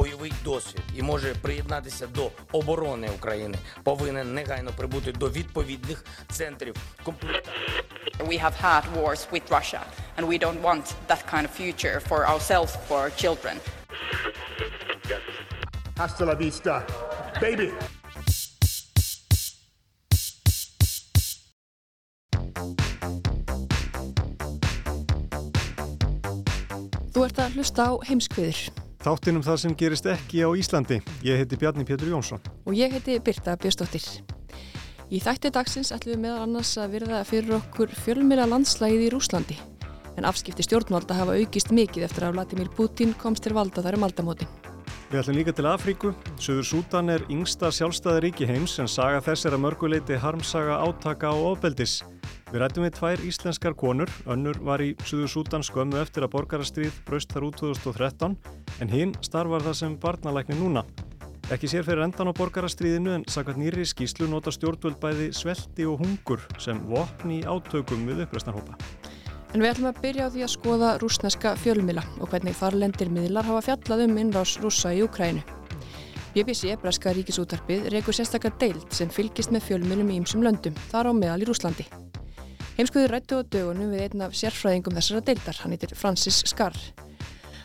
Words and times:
Бойовий 0.00 0.32
досвід 0.44 0.82
і 0.96 1.02
може 1.02 1.34
приєднатися 1.34 2.06
до 2.06 2.30
оборони 2.52 3.08
України, 3.08 3.58
повинен 3.82 4.34
негайно 4.34 4.70
прибути 4.76 5.12
до 5.12 5.30
відповідних 5.30 6.04
центрів. 6.30 6.74
We 8.18 8.44
have 8.44 8.54
had 8.62 8.82
wars 8.96 9.26
with 9.32 9.50
Russia, 9.50 9.80
and 10.16 10.26
we 10.26 10.38
don't 10.38 10.62
want 10.62 10.84
that 11.08 11.22
kind 11.32 11.44
of 11.48 11.52
future 11.60 12.00
for 12.08 12.20
ourselves, 12.32 12.70
for 12.88 12.98
our 13.04 13.12
children. 13.22 13.54
Hasta 15.96 16.24
la 16.24 16.34
vista, 16.34 16.74
baby! 17.40 17.68
Þú 27.12 27.18
ert 27.26 27.38
að 27.44 27.52
hlusta 27.54 27.82
á 27.90 27.92
heimskviður 28.08 28.89
Þáttinum 29.00 29.40
það 29.40 29.56
sem 29.62 29.74
gerist 29.80 30.06
ekki 30.12 30.42
á 30.44 30.52
Íslandi. 30.52 30.98
Ég 31.24 31.38
heiti 31.40 31.56
Bjarni 31.56 31.86
Pétur 31.88 32.10
Jónsson. 32.10 32.40
og 32.66 32.74
ég 32.76 32.92
heiti 32.92 33.18
Birta 33.18 33.56
Björnsdóttir. 33.56 34.04
Í 35.10 35.18
þætti 35.24 35.50
dagsins 35.50 35.90
ætlum 35.90 36.18
við 36.18 36.20
meðal 36.20 36.42
annars 36.44 36.76
að 36.76 36.92
virða 36.92 37.24
fyrir 37.24 37.54
okkur 37.56 37.88
fjölmjöla 37.88 38.44
landslægið 38.52 39.06
í 39.06 39.10
Rúslandi. 39.14 39.56
En 40.18 40.28
afskipti 40.28 40.62
stjórnvalda 40.62 41.16
hafa 41.16 41.32
aukist 41.32 41.72
mikið 41.72 42.04
eftir 42.04 42.28
að 42.28 42.36
Vladimir 42.36 42.68
Putin 42.76 43.14
komst 43.14 43.42
til 43.42 43.56
valda 43.56 43.80
þar 43.80 43.96
um 43.96 44.04
aldamótin. 44.04 44.48
Við 45.10 45.20
ætlum 45.22 45.36
líka 45.40 45.56
til 45.56 45.64
Afríku. 45.66 46.14
Suður 46.38 46.68
Sútan 46.68 47.08
er 47.08 47.24
yngsta 47.32 47.72
sjálfstæði 47.72 48.20
ríki 48.28 48.46
heims 48.46 48.76
en 48.78 48.86
saga 48.86 49.24
þess 49.24 49.48
er 49.48 49.56
að 49.56 49.64
mörguleiti 49.64 50.20
harmsaga 50.20 50.76
átaka 50.84 51.32
og 51.32 51.56
ofbeldis. 51.56 52.02
Við 52.50 52.58
rættum 52.64 52.82
við 52.82 52.96
tvær 52.96 53.20
íslenskar 53.22 53.74
konur, 53.78 54.10
önnur 54.26 54.56
var 54.66 54.82
í 54.82 54.88
Suður 55.06 55.30
Sútan 55.30 55.62
skömmu 55.62 56.00
eftir 56.00 56.24
að 56.26 56.32
borgarastríð 56.32 56.96
braust 57.06 57.30
þar 57.30 57.44
út 57.46 57.60
2013 57.60 58.34
en 58.82 58.90
hinn 58.90 59.12
starfar 59.22 59.62
það 59.62 59.76
sem 59.78 59.94
barnalækni 60.02 60.56
núna. 60.58 60.82
Ekki 61.54 61.70
sér 61.70 61.86
fyrir 61.86 62.02
endan 62.02 62.26
á 62.26 62.34
borgarastríðinu 62.34 63.12
en 63.20 63.26
sakvært 63.30 63.60
nýri 63.62 63.86
skýslu 63.86 64.26
nota 64.26 64.50
stjórnvöld 64.50 64.98
bæði 64.98 65.30
svelti 65.34 65.86
og 65.86 66.02
hungur 66.02 66.42
sem 66.58 66.82
vopni 66.90 67.38
í 67.38 67.46
átökum 67.46 68.02
við 68.10 68.24
uppreisnarhópa. 68.26 68.74
En 69.54 69.62
við 69.62 69.70
ætlum 69.70 69.92
að 69.92 70.02
byrja 70.02 70.26
á 70.26 70.32
því 70.34 70.44
að 70.48 70.52
skoða 70.56 70.92
rúsneska 70.98 71.54
fjölmila 71.62 72.02
og 72.18 72.34
hvernig 72.34 72.58
þarlendir 72.58 73.14
miðlar 73.14 73.46
hafa 73.46 73.62
fjallað 73.70 74.06
um 74.08 74.20
innrás 74.24 74.58
rússa 74.58 74.90
í 74.90 75.04
Ukrænu. 75.06 75.46
BBC, 76.34 76.74
Breska 76.82 77.14
ríkisútarpið, 77.14 77.92
reykur 77.94 78.14
sérstakar 78.14 78.58
deild 78.58 78.90
sem 78.94 79.10
fylgist 79.10 79.54
með 79.54 79.70
fjölmilum 79.70 80.10
í 80.10 80.18
ýmsum 80.18 80.42
löndum, 80.46 80.78
þar 80.90 81.10
á 81.10 81.12
meðal 81.14 81.42
í 81.42 81.50
Rúslandi. 81.50 81.90
Heimskuður 82.80 83.12
rættu 83.12 83.36
á 83.36 83.44
dögunum 83.44 83.90
við 83.92 84.06
einn 84.06 84.22
af 84.24 84.32
sérfræðingum 84.32 84.94
þessara 84.96 85.20
deildar, 85.26 85.58
hann 85.60 85.74
heitir 85.74 85.90
Francis 85.92 86.38
Skarr. 86.48 86.78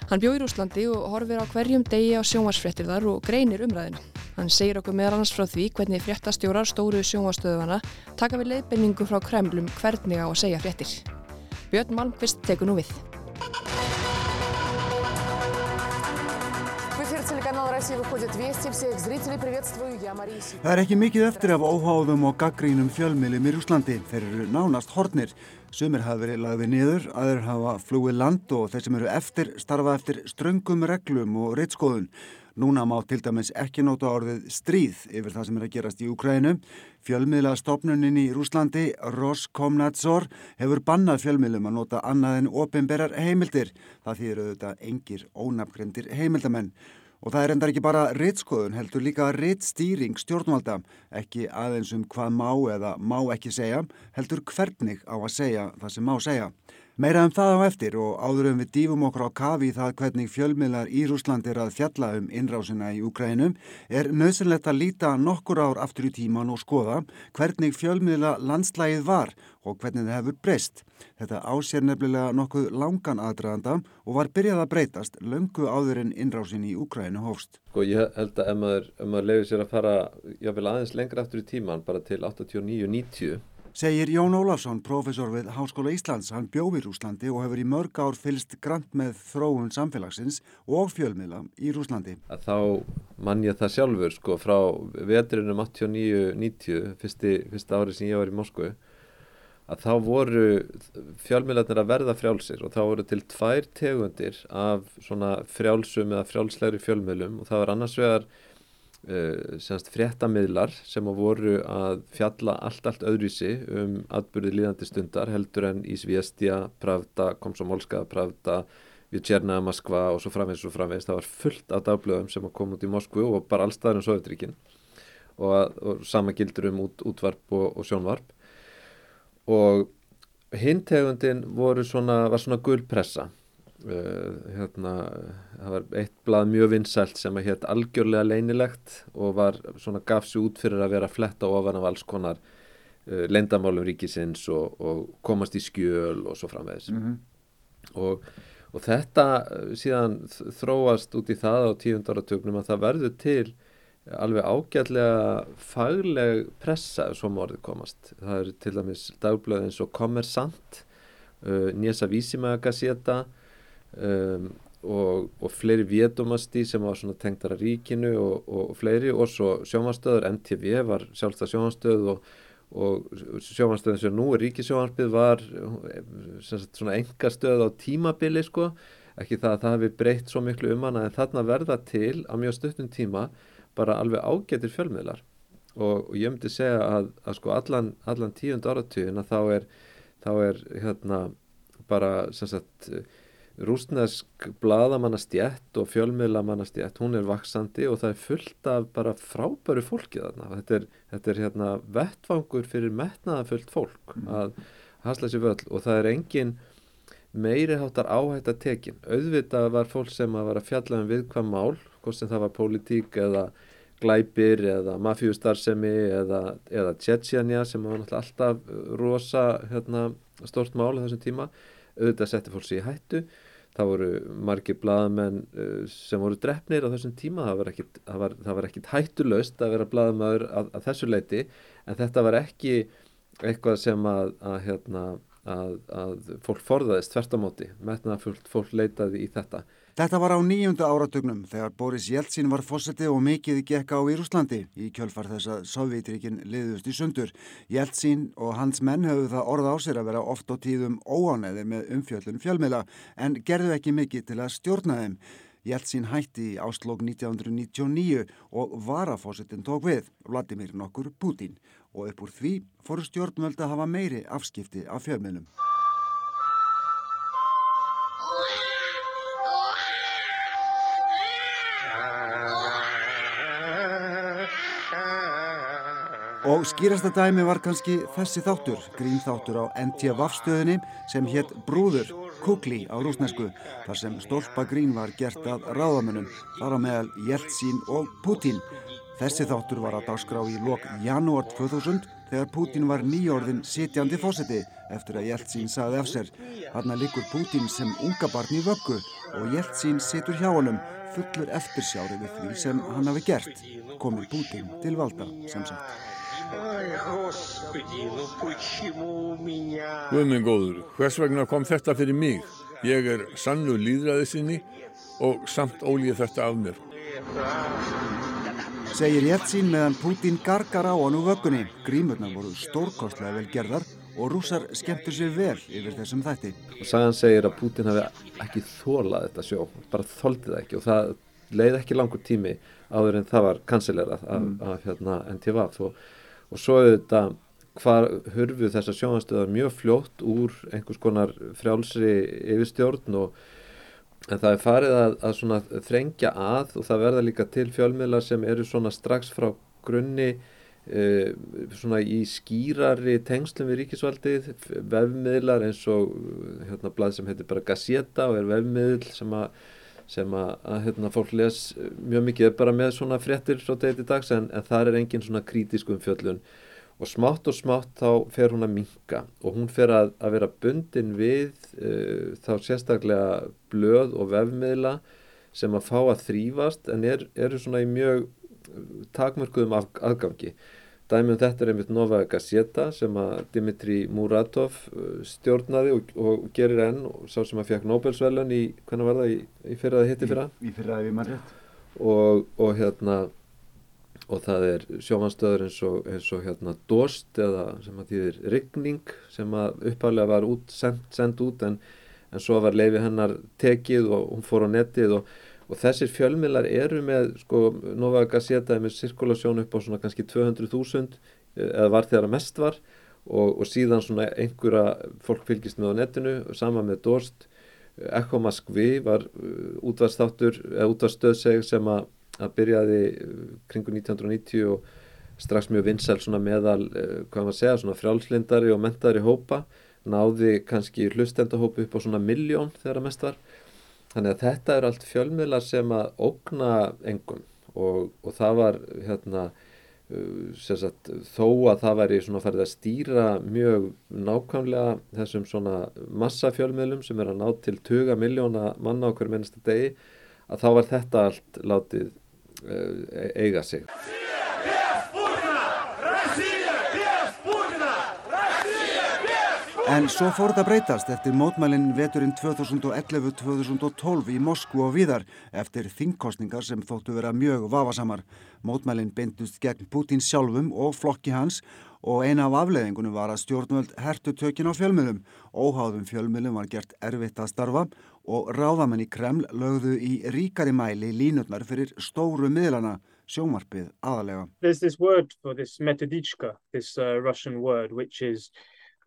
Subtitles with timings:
[0.10, 4.02] Hann bjó í Rúslandi og horfir á hverjum degi á sjónvarsfréttir þar og greinir umræðinu.
[4.36, 7.80] Hann segir okkur meðal annars frá því hvernig fréttastjórar stóru sjónvarstöðuvana
[8.20, 10.92] taka við leiðbenningu frá kremlum hvernig á að segja fréttir.
[11.72, 12.92] Björn Malmqvist tekur nú við.
[20.62, 23.98] Það er ekki mikið eftir af óháðum og gaggrínum fjölmiðlum í Rúslandi.
[24.08, 25.34] Þeir eru nánast hornir.
[25.76, 29.98] Sumir hafa verið lagði niður, aður hafa flúið land og þeir sem eru eftir starfa
[30.00, 32.08] eftir ströngum reglum og reitskoðun.
[32.56, 36.12] Núna má til dæmis ekki nota orðið stríð yfir það sem er að gerast í
[36.16, 36.54] Ukrænu.
[37.04, 40.32] Fjölmiðla stopnunin í Rúslandi, Roskomnadzor,
[40.64, 43.76] hefur bannað fjölmiðlum að nota annað en opimberar heimildir.
[44.08, 46.72] Það þýðir auðvitað engir ónafgrendir heimildamenn.
[47.26, 50.76] Og það er endar ekki bara rittskoðun, heldur líka rittstýring stjórnvalda,
[51.10, 53.80] ekki aðeins um hvað má eða má ekki segja,
[54.14, 56.52] heldur hvernig á að segja það sem má segja.
[56.96, 60.30] Meira um það á eftir og áður um við dýfum okkur á kafi það hvernig
[60.32, 63.58] fjölmiðlar í Rúsland er að fjalla um innrásina í Ukrænum
[63.92, 67.02] er nöðsynlegt að líta nokkur ár aftur í tíman og skoða
[67.36, 69.34] hvernig fjölmiðla landslægið var
[69.68, 70.86] og hvernig það hefur breyst.
[71.20, 73.74] Þetta ásér nefnilega nokkuð langan aðdraðanda
[74.06, 77.60] og var byrjað að breytast löngu áður en innrásin í Ukrænu hófst.
[77.74, 79.94] Sko ég held að ef maður, ef maður lefur sér að fara
[80.40, 83.44] jáfnvel aðeins lengra aftur í tíman bara til 89-90
[83.76, 86.30] Segir Jón Ólafsson, profesor við Háskóla Íslands.
[86.32, 90.94] Hann bjóð í Rúslandi og hefur í mörg ár fylst grant með þróun samfélagsins og
[90.96, 92.14] fjölmiðla í Rúslandi.
[92.32, 92.56] Að þá
[93.28, 94.56] mann ég það sjálfur sko frá
[95.12, 98.72] vetrinum 89-90, fyrsti, fyrsta ári sem ég var í Moskvu,
[99.68, 100.48] að þá voru
[101.28, 106.80] fjölmiðlarnir að verða frjálsir og þá voru til tvær tegundir af svona frjálsum eða frjálslegri
[106.80, 108.32] fjölmiðlum og það var annars vegar
[109.06, 115.30] Uh, semst fréttamiðlar sem að voru að fjalla allt, allt öðruvísi um atbyrði líðandi stundar
[115.30, 118.64] heldur en Ísviestja, Pravda, Komsomolska, Pravda,
[119.14, 121.06] Vjutjerna, Moskva og svo framvegs og framvegs.
[121.06, 124.08] Það var fullt af dagblöðum sem að koma út í Moskvu og bara allstaðar um
[124.08, 124.58] Sovjetríkin
[125.38, 128.34] og, og sama gildur um út, útvarp og, og sjónvarp.
[129.46, 129.86] Og
[130.58, 133.30] hintegundin voru svona, var svona gullpressa
[133.84, 134.92] Uh, hérna,
[135.60, 140.26] það var eitt blað mjög vinsælt sem að hétt algjörlega leinilegt og var svona gaf
[140.30, 145.04] sér út fyrir að vera fletta ofan af alls konar uh, leindamálum ríkisins og, og
[145.28, 147.20] komast í skjöl og svo framvegis mm -hmm.
[148.00, 148.24] og,
[148.72, 149.28] og þetta
[149.76, 153.54] síðan þróast út í það á tíundaratögnum að það verður til
[154.06, 160.86] alveg ágætlega fagleg pressa svo morðið komast það er til dæmis dagblöð eins og Kommersant
[161.44, 163.26] uh, Nesa Vísimagasétta
[163.96, 164.54] Um,
[164.86, 169.52] og, og fleiri vétumasti sem var svona tengdara ríkinu og, og, og fleiri og svo
[169.66, 172.28] sjómanstöður, MTV var sjálfstað sjómanstöð og,
[173.46, 175.42] sjómanstöðin sem nú er ríkisjómansbyð var
[176.44, 178.72] sagt, svona enga stöð á tímabili sko,
[179.22, 182.34] ekki það að það hefði breytt svo miklu um hana en þarna verða til á
[182.38, 183.30] mjög stuttum tíma
[183.76, 185.22] bara alveg ágætir fjölmiðlar.
[185.76, 189.66] Og, og ég myndi segja að, að sko allan, allan tíund áratugin að þá er,
[190.24, 191.20] þá er hérna
[191.90, 192.90] bara sem sagt
[193.56, 200.20] rúsnesk bladamannastjett og fjölmiðlamannastjett, hún er vaksandi og það er fullt af bara frábæru fólki
[200.20, 200.50] þarna.
[200.58, 204.32] Þetta er, þetta er hérna vettfangur fyrir metnaðafullt fólk mm.
[204.42, 204.58] að
[205.06, 206.56] hasla sér völl og það er engin
[207.36, 209.00] meiri hátar áhætt að tekin.
[209.08, 212.54] Auðvitað var fólk sem að var að fjalla um viðkvæm mál, hvort sem það var
[212.60, 213.46] pólitík eða
[214.04, 220.10] glæpir eða mafjústarsemi eða, eða tjetjanja sem var náttúrulega alltaf rosa hérna,
[220.44, 221.50] stort mál á þessum tíma
[221.96, 223.22] auðvitað setti fólk sér í hættu
[223.76, 224.10] það voru
[224.50, 227.48] margir bladamenn uh, sem voru drefnir á þessum tíma.
[227.50, 231.12] Það var ekkit, það var, það var ekkit hættulöst að vera bladamæður að, að þessu
[231.12, 231.46] leiti
[231.86, 232.76] en þetta var ekki
[233.44, 235.08] eitthvað sem að, að, hérna,
[235.46, 237.72] að fólk forðaðist tvert á móti.
[237.84, 242.60] Metnaða fólk, fólk leitaði í þetta Þetta var á nýjöndu áratugnum þegar Boris Jeltsin var
[242.68, 247.30] fósetti og mikið gekk á í Rúslandi í kjölfar þess að Sovjetríkin liðust í sundur.
[247.72, 251.64] Jeltsin og hans menn höfðu það orða á sér að vera oft á tíðum óánæði
[251.72, 252.82] með umfjöllun fjölmiðla
[253.16, 255.16] en gerðu ekki mikið til að stjórna þeim.
[255.64, 261.56] Jeltsin hætti í áslokk 1999 og varafósettin tók við, Vladimir nokkur Putin
[261.96, 265.48] og upp úr því fóru stjórnvöld að hafa meiri afskipti af fjölmiðlum.
[276.46, 280.76] Og skýrasta dæmi var kannski þessi þáttur, grínþáttur á NTV stöðinni
[281.10, 282.12] sem hétt Brúður,
[282.44, 283.48] Kukli á rúsnesku,
[283.88, 286.28] þar sem stólpa grín var gert að ráðamönnum,
[286.60, 288.62] þar á meðal Jeltsin og Putin.
[289.18, 294.62] Þessi þáttur var að dagskrá í lok janúar 2000 þegar Putin var nýjórðin sitjandi fósetti
[294.94, 296.34] eftir að Jeltsin saði af sér.
[296.76, 299.00] Hanna likur Putin sem unga barn í vöggu
[299.40, 300.78] og Jeltsin situr hjá honum
[301.16, 303.64] fullur eftirsjári við því sem hann hafi gert,
[303.98, 306.14] komið Putin til valda sem sagt.
[310.12, 312.42] Guðminn góður, hvers vegna kom þetta fyrir mig?
[312.86, 314.58] Ég er sannu líðræði sinni
[315.24, 316.80] og samt ólíð þetta af mér.
[318.96, 321.66] Segir Jeltsin meðan Putin gargar á hann úr vöggunni.
[321.88, 323.84] Grímurnar voru stórkostlega vel gerðar
[324.16, 326.54] og rúsar skemmtur sér vel yfir þessum þætti.
[326.80, 328.06] Og Sagan segir að Putin hafi
[328.46, 331.12] ekki þólað þetta sjó, bara þóldið það ekki og það
[331.56, 332.54] leið ekki langur tími
[332.92, 334.56] áður en það var kansilerað af, mm.
[334.64, 336.00] af hérna, NTV og
[336.52, 337.36] og svo auðvitað
[337.76, 342.14] hvað hörfu þessar sjónastöðar mjög fljótt úr einhvers konar frjálsri
[342.56, 343.36] yfirstjórn og
[344.32, 348.24] en það er farið að, að svona þrengja að og það verða líka til fjölmiðlar
[348.26, 349.52] sem eru svona strax frá
[349.86, 351.04] grunni e,
[351.78, 354.50] svona í skýrari tengslum við ríkisvaldið
[354.96, 356.16] vefmiðlar eins og
[356.66, 359.60] hérna blað sem heitir bara Gazeta og er vefmiðl sem að
[360.12, 361.60] sem að, að hérna, fólk les
[361.98, 365.26] mjög mikið bara með svona fréttir frá degi til dags en, en það er engin
[365.26, 366.40] svona krítisk umfjöllun.
[366.96, 370.52] Og smátt og smátt þá fer hún að minka og hún fer að, að vera
[370.64, 374.96] bundin við uh, þá sérstaklega blöð og vefmiðla
[375.56, 378.30] sem að fá að þrýfast en er, eru svona í mjög
[379.16, 380.54] takmörkuðum aðgangi
[381.12, 386.82] Dæmum þetta er einmitt Nova Gazeta sem að Dimitri Muratov uh, stjórnaði og, og gerir
[386.88, 390.46] enn og sá sem að fekk Nobelsvælun í, hvernig var það, í, fyrraði hitti fyrra?
[390.58, 391.52] Í, í fyrraði við maður rétt.
[391.96, 393.20] Og, og hérna,
[394.26, 399.16] og það er sjómanstöður eins og, eins og hérna Dost eða sem að þýðir Rigning
[399.36, 401.78] sem að uppháðlega var út, send, send út en,
[402.34, 405.36] en svo var leiði hennar tekið og hún fór á netið og
[405.66, 407.62] og þessir fjölmiðlar eru með sko
[407.98, 411.18] Nova Gazeta með sirkulasjón upp á svona kannski 200.000
[411.58, 412.78] eh, eða var þegar að mest var.
[413.26, 417.48] Og, og síðan svona einhverja fólk fylgist með á netinu sama með Dorst.
[417.96, 422.06] Ekko Moskvi var uh, útvarstáttur eða útvarstöðseg sem að,
[422.38, 423.02] að byrjaði
[423.72, 424.86] kringu 1990 og
[425.42, 429.64] strax mjög vinsæl svona meðal hvað maður segja svona frjálslindari og mentari hópa.
[430.06, 433.40] Náði kannski hlustendahópu upp á svona miljón þegar að mest var
[434.16, 436.72] Þannig að þetta eru allt fjölmiðlar sem að ógna
[437.04, 437.42] engum
[437.76, 439.42] og, og það var hérna,
[440.16, 443.90] uh, sagt, þó að það væri svona farið að stýra mjög
[444.30, 445.80] nákvæmlega þessum svona
[446.24, 449.92] massafjölmiðlum sem er að ná til 20 miljóna manna okkur minnsta degi
[450.48, 452.08] að þá var þetta allt látið
[452.64, 453.84] uh, eiga sig.
[459.86, 466.66] En svo fór þetta breytast eftir mótmælinn veturinn 2011-2012 í Moskvu og viðar eftir þingkostningar
[466.66, 468.24] sem þóttu vera mjög vafasamar.
[468.66, 471.60] Mótmælinn beintust gegn Putin sjálfum og flokki hans
[472.02, 475.22] og eina af afleðingunum var að stjórnvöld hertu tökin á fjölmjölum.
[475.54, 477.86] Óháðum fjölmjölum var gert erfitt að starfa
[478.26, 482.98] og ráðamenn í Kreml lögðu í ríkari mæli línutnar fyrir stóru miðlana
[483.30, 484.50] sjónvarpið aðalega.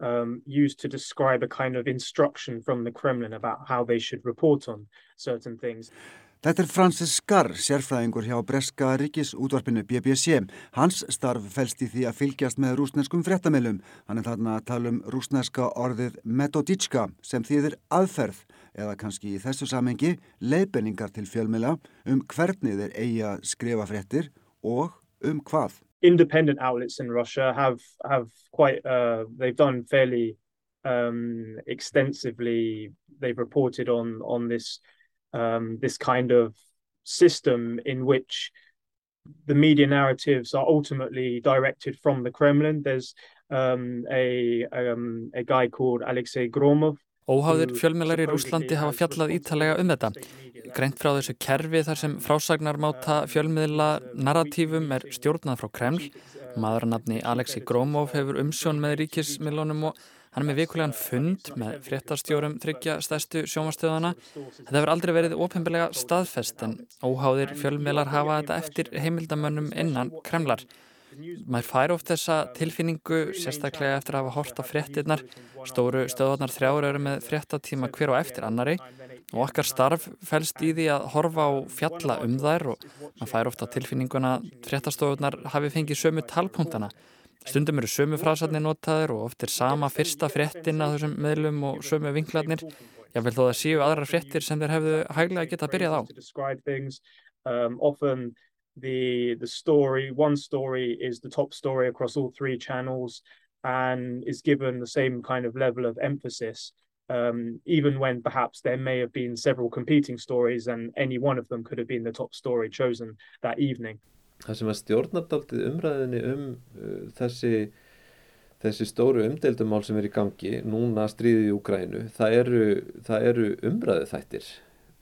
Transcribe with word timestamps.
Um, 0.00 0.43
used 0.47 0.78
to 0.83 0.88
describe 0.88 1.43
a 1.43 1.49
kind 1.49 1.76
of 1.76 1.88
instruction 1.88 2.62
from 2.62 2.85
the 2.85 2.93
Kremlin 2.93 3.33
about 3.33 3.67
how 3.67 3.83
they 3.83 3.99
should 3.99 4.25
report 4.25 4.69
on 4.69 4.87
certain 5.17 5.59
things. 5.59 5.90
Þetta 6.38 6.62
er 6.62 6.69
Francis 6.71 7.12
Skarr, 7.19 7.49
sérfræðingur 7.59 8.23
hjá 8.23 8.37
Breska 8.47 8.93
ríkisútvarpinu 9.00 9.83
BBC. 9.83 10.37
Hans 10.76 11.00
starf 11.11 11.49
fælst 11.50 11.83
í 11.83 11.88
því 11.90 12.05
að 12.07 12.21
fylgjast 12.21 12.61
með 12.62 12.76
rúsneskum 12.78 13.25
fréttamilum. 13.26 13.81
Hann 14.07 14.23
er 14.23 14.28
þarna 14.28 14.52
að 14.61 14.69
tala 14.71 14.93
um 14.93 15.00
rúsneska 15.11 15.67
orðið 15.75 16.21
metoditska 16.23 17.09
sem 17.26 17.43
þýðir 17.43 17.75
aðferð 17.90 18.45
eða 18.78 18.95
kannski 19.02 19.35
í 19.35 19.43
þessu 19.43 19.67
samengi 19.67 20.14
leiðbenningar 20.38 21.11
til 21.11 21.26
fjölmila 21.26 21.75
um 22.07 22.23
hvernig 22.31 22.78
þeir 22.85 22.95
eigi 22.95 23.21
að 23.33 23.43
skrifa 23.57 23.90
fréttir 23.90 24.31
og 24.62 24.95
um 25.26 25.43
hvað. 25.43 25.83
Independent 26.02 26.59
outlets 26.61 27.00
in 27.00 27.11
Russia 27.11 27.52
have, 27.55 27.81
have 28.09 28.28
quite, 28.52 28.85
uh, 28.87 29.25
they've 29.37 29.57
done 29.57 29.85
fairly 29.85 30.37
um, 30.85 31.57
extensively, 31.67 32.93
they've 33.19 33.38
reported 33.38 33.88
on, 33.88 34.21
on 34.25 34.49
this 34.49 34.81
um, 35.33 35.78
this 35.81 35.99
kind 35.99 36.31
of 36.31 36.55
system 37.05 37.81
in 37.85 38.05
which 38.05 38.50
the 39.47 39.55
media 39.55 39.87
narratives 39.87 40.55
are 40.55 40.67
ultimately 40.67 41.40
directed 41.40 41.99
from 41.99 42.23
the 42.23 42.31
Kremlin. 42.31 42.83
There's 42.83 43.14
um, 43.50 44.05
a, 44.11 44.64
um, 44.73 45.31
a 45.35 45.43
guy 45.43 45.69
called 45.69 46.02
Alexei 46.07 46.49
Gromov. 46.49 46.97
Óháðir 47.28 47.75
fjölmjölar 47.76 48.23
í 48.25 48.26
Rúslandi 48.30 48.76
hafa 48.80 48.94
fjallað 48.97 49.35
ítalega 49.37 49.78
um 49.82 49.90
þetta. 49.92 50.12
Greint 50.76 50.97
frá 51.00 51.11
þessu 51.12 51.35
kerfi 51.40 51.82
þar 51.85 52.00
sem 52.00 52.14
frásagnarmáta 52.25 53.23
fjölmiðla 53.28 53.88
narratífum 54.16 54.88
er 54.97 55.04
stjórnað 55.12 55.61
frá 55.61 55.68
Kreml. 55.78 56.06
Maðurannafni 56.58 57.20
Alexei 57.20 57.61
Gromov 57.68 58.14
hefur 58.16 58.40
umsjón 58.40 58.80
með 58.80 59.02
ríkismilónum 59.02 59.90
og 59.90 60.06
Hann 60.38 60.44
er 60.44 60.52
með 60.52 60.58
vikulegan 60.61 60.92
fund 60.94 61.49
með 61.58 61.78
fréttastjórum 61.87 62.58
tryggja 62.62 62.99
stærstu 63.02 63.40
sjómastöðana. 63.49 64.12
Þetta 64.37 64.76
hefur 64.76 64.92
aldrei 64.92 65.12
verið 65.16 65.35
ofinbilega 65.40 65.88
staðfest 65.97 66.62
en 66.62 66.76
óháðir 67.02 67.54
fjölmiðlar 67.58 68.12
hafa 68.12 68.37
þetta 68.42 68.58
eftir 68.62 68.90
heimildamönnum 68.92 69.73
innan 69.73 70.12
kremlar. 70.28 70.62
Mær 71.49 71.67
fær 71.67 71.95
oft 71.95 72.11
þessa 72.11 72.38
tilfinningu, 72.57 73.33
sérstaklega 73.38 73.99
eftir 73.99 74.19
að 74.19 74.27
hafa 74.27 74.35
hort 74.37 74.61
á 74.61 74.65
fréttirnar. 74.67 75.25
Stóru 75.69 76.05
stöðvarnar 76.11 76.53
þrjáur 76.55 76.87
eru 76.91 77.03
með 77.03 77.27
fréttatíma 77.27 77.91
hver 77.95 78.12
og 78.15 78.19
eftir 78.21 78.47
annari 78.47 78.77
og 79.33 79.45
okkar 79.49 79.67
starf 79.69 80.09
fælst 80.25 80.62
í 80.65 80.73
því 80.77 80.88
að 80.95 81.07
horfa 81.15 81.49
á 81.49 81.53
fjalla 81.81 82.19
um 82.25 82.38
þær 82.41 82.73
og 82.75 82.88
maður 83.19 83.33
fær 83.33 83.50
ofta 83.50 83.71
tilfinninguna 83.75 84.38
fréttastofunar 84.65 85.41
hafi 85.53 85.73
fengið 85.75 86.03
sömu 86.05 86.25
talpunktana 86.29 86.93
Stundum 87.49 87.79
eru 87.81 87.88
sömu 87.88 88.19
frasatni 88.21 88.61
notaður 88.61 89.15
og 89.15 89.21
oft 89.29 89.45
er 89.47 89.53
sama 89.53 89.88
fyrsta 89.93 90.29
fréttin 90.33 90.83
að 90.85 90.97
þessum 90.97 91.15
meðlum 91.25 91.62
og 91.71 91.85
sömu 91.87 92.11
vinklarnir. 92.17 92.65
Ég 93.15 93.25
vil 93.25 93.33
þó 93.37 93.45
að 93.47 93.59
séu 93.61 93.79
aðrar 93.85 94.11
fréttir 94.11 94.45
sem 94.45 94.61
þeir 94.61 94.75
hefðu 94.75 94.97
hæglega 95.17 95.50
geta 95.53 95.71
byrjað 95.73 95.97
á. 95.97 96.00
The, 98.80 99.35
the 99.35 99.47
story, 99.47 100.11
one 100.11 100.37
story 100.37 100.97
is 101.00 101.20
the 101.20 101.28
top 101.28 101.54
story 101.54 101.88
across 101.88 102.16
all 102.16 102.32
three 102.37 102.58
channels 102.58 103.23
and 103.64 104.25
is 104.26 104.42
given 104.42 104.78
the 104.78 104.87
same 104.87 105.23
kind 105.23 105.44
of 105.44 105.56
level 105.56 105.87
of 105.87 105.99
emphasis. 106.00 106.73
Um, 107.11 107.61
even 107.64 107.99
when 107.99 108.23
perhaps 108.23 108.61
there 108.61 108.76
may 108.76 108.99
have 108.99 109.12
been 109.12 109.35
several 109.37 109.70
competing 109.70 110.18
stories 110.18 110.66
and 110.66 110.92
any 110.97 111.18
one 111.18 111.38
of 111.38 111.49
them 111.49 111.64
could 111.64 111.78
have 111.78 111.88
been 111.88 112.04
the 112.04 112.12
top 112.12 112.35
story 112.35 112.68
chosen 112.68 113.16
that 113.42 113.58
evening 113.58 113.99
það 114.44 114.58
sem 114.61 114.70
að 114.70 114.78
stjórnardaldið 114.82 115.66
umræðinni 115.73 116.23
um 116.28 116.44
uh, 116.78 117.02
þessi, 117.18 117.52
þessi 118.62 118.87
stóru 118.88 119.25
umdeildumál 119.26 119.85
sem 119.87 119.99
er 119.99 120.08
í 120.08 120.14
gangi, 120.14 120.54
núna 120.66 121.08
stríðið 121.11 121.50
í 121.50 121.54
Ukrænu, 121.56 122.04
það 122.14 122.38
eru, 122.42 122.64
það 123.08 123.28
eru 123.32 123.50
umræðið 123.73 124.11
þættir 124.14 124.50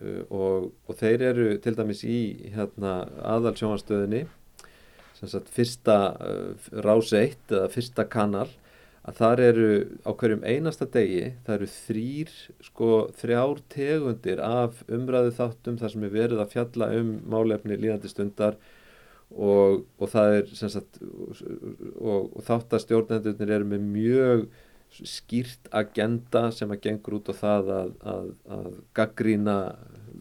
og, 0.04 0.72
og 0.86 0.98
þeir 0.98 1.24
eru 1.30 1.46
til 1.62 1.76
dæmis 1.76 2.02
í 2.04 2.18
hérna, 2.52 2.98
aðalsjónastöðinni, 3.36 4.26
sem 5.16 5.32
sagt 5.32 5.48
fyrsta 5.52 5.98
uh, 6.20 6.70
rás 6.84 7.12
eitt 7.16 7.52
eða 7.52 7.70
fyrsta 7.72 8.04
kanal, 8.12 8.48
að 9.06 9.20
þar 9.20 9.42
eru 9.44 9.68
á 10.02 10.10
hverjum 10.18 10.42
einasta 10.44 10.88
degi, 10.90 11.30
það 11.46 11.54
eru 11.56 11.68
þrýr, 11.72 12.32
sko, 12.68 12.88
þrjár 13.20 13.60
tegundir 13.72 14.42
af 14.42 14.82
umræðið 14.90 15.36
þáttum 15.38 15.78
þar 15.80 15.92
sem 15.92 16.06
er 16.08 16.16
verið 16.16 16.42
að 16.42 16.56
fjalla 16.56 16.90
um 16.98 17.12
málefni 17.30 17.78
líðandi 17.78 18.10
stundar 18.10 18.58
og, 19.30 19.84
og 20.02 20.10
það 20.10 20.40
er 20.40 20.50
sagt, 20.58 20.98
og, 21.00 22.34
og 22.34 22.42
þátt 22.46 22.74
að 22.74 22.84
stjórnendurnir 22.84 23.54
eru 23.56 23.70
með 23.70 23.86
mjög 23.94 24.44
skýrt 24.96 25.68
agenda 25.76 26.50
sem 26.54 26.70
að 26.72 26.82
gengur 26.86 27.18
út 27.18 27.30
á 27.32 27.34
það 27.36 27.72
að, 27.78 27.90
að, 28.12 28.30
að 28.58 28.70
gaggrína 28.96 29.56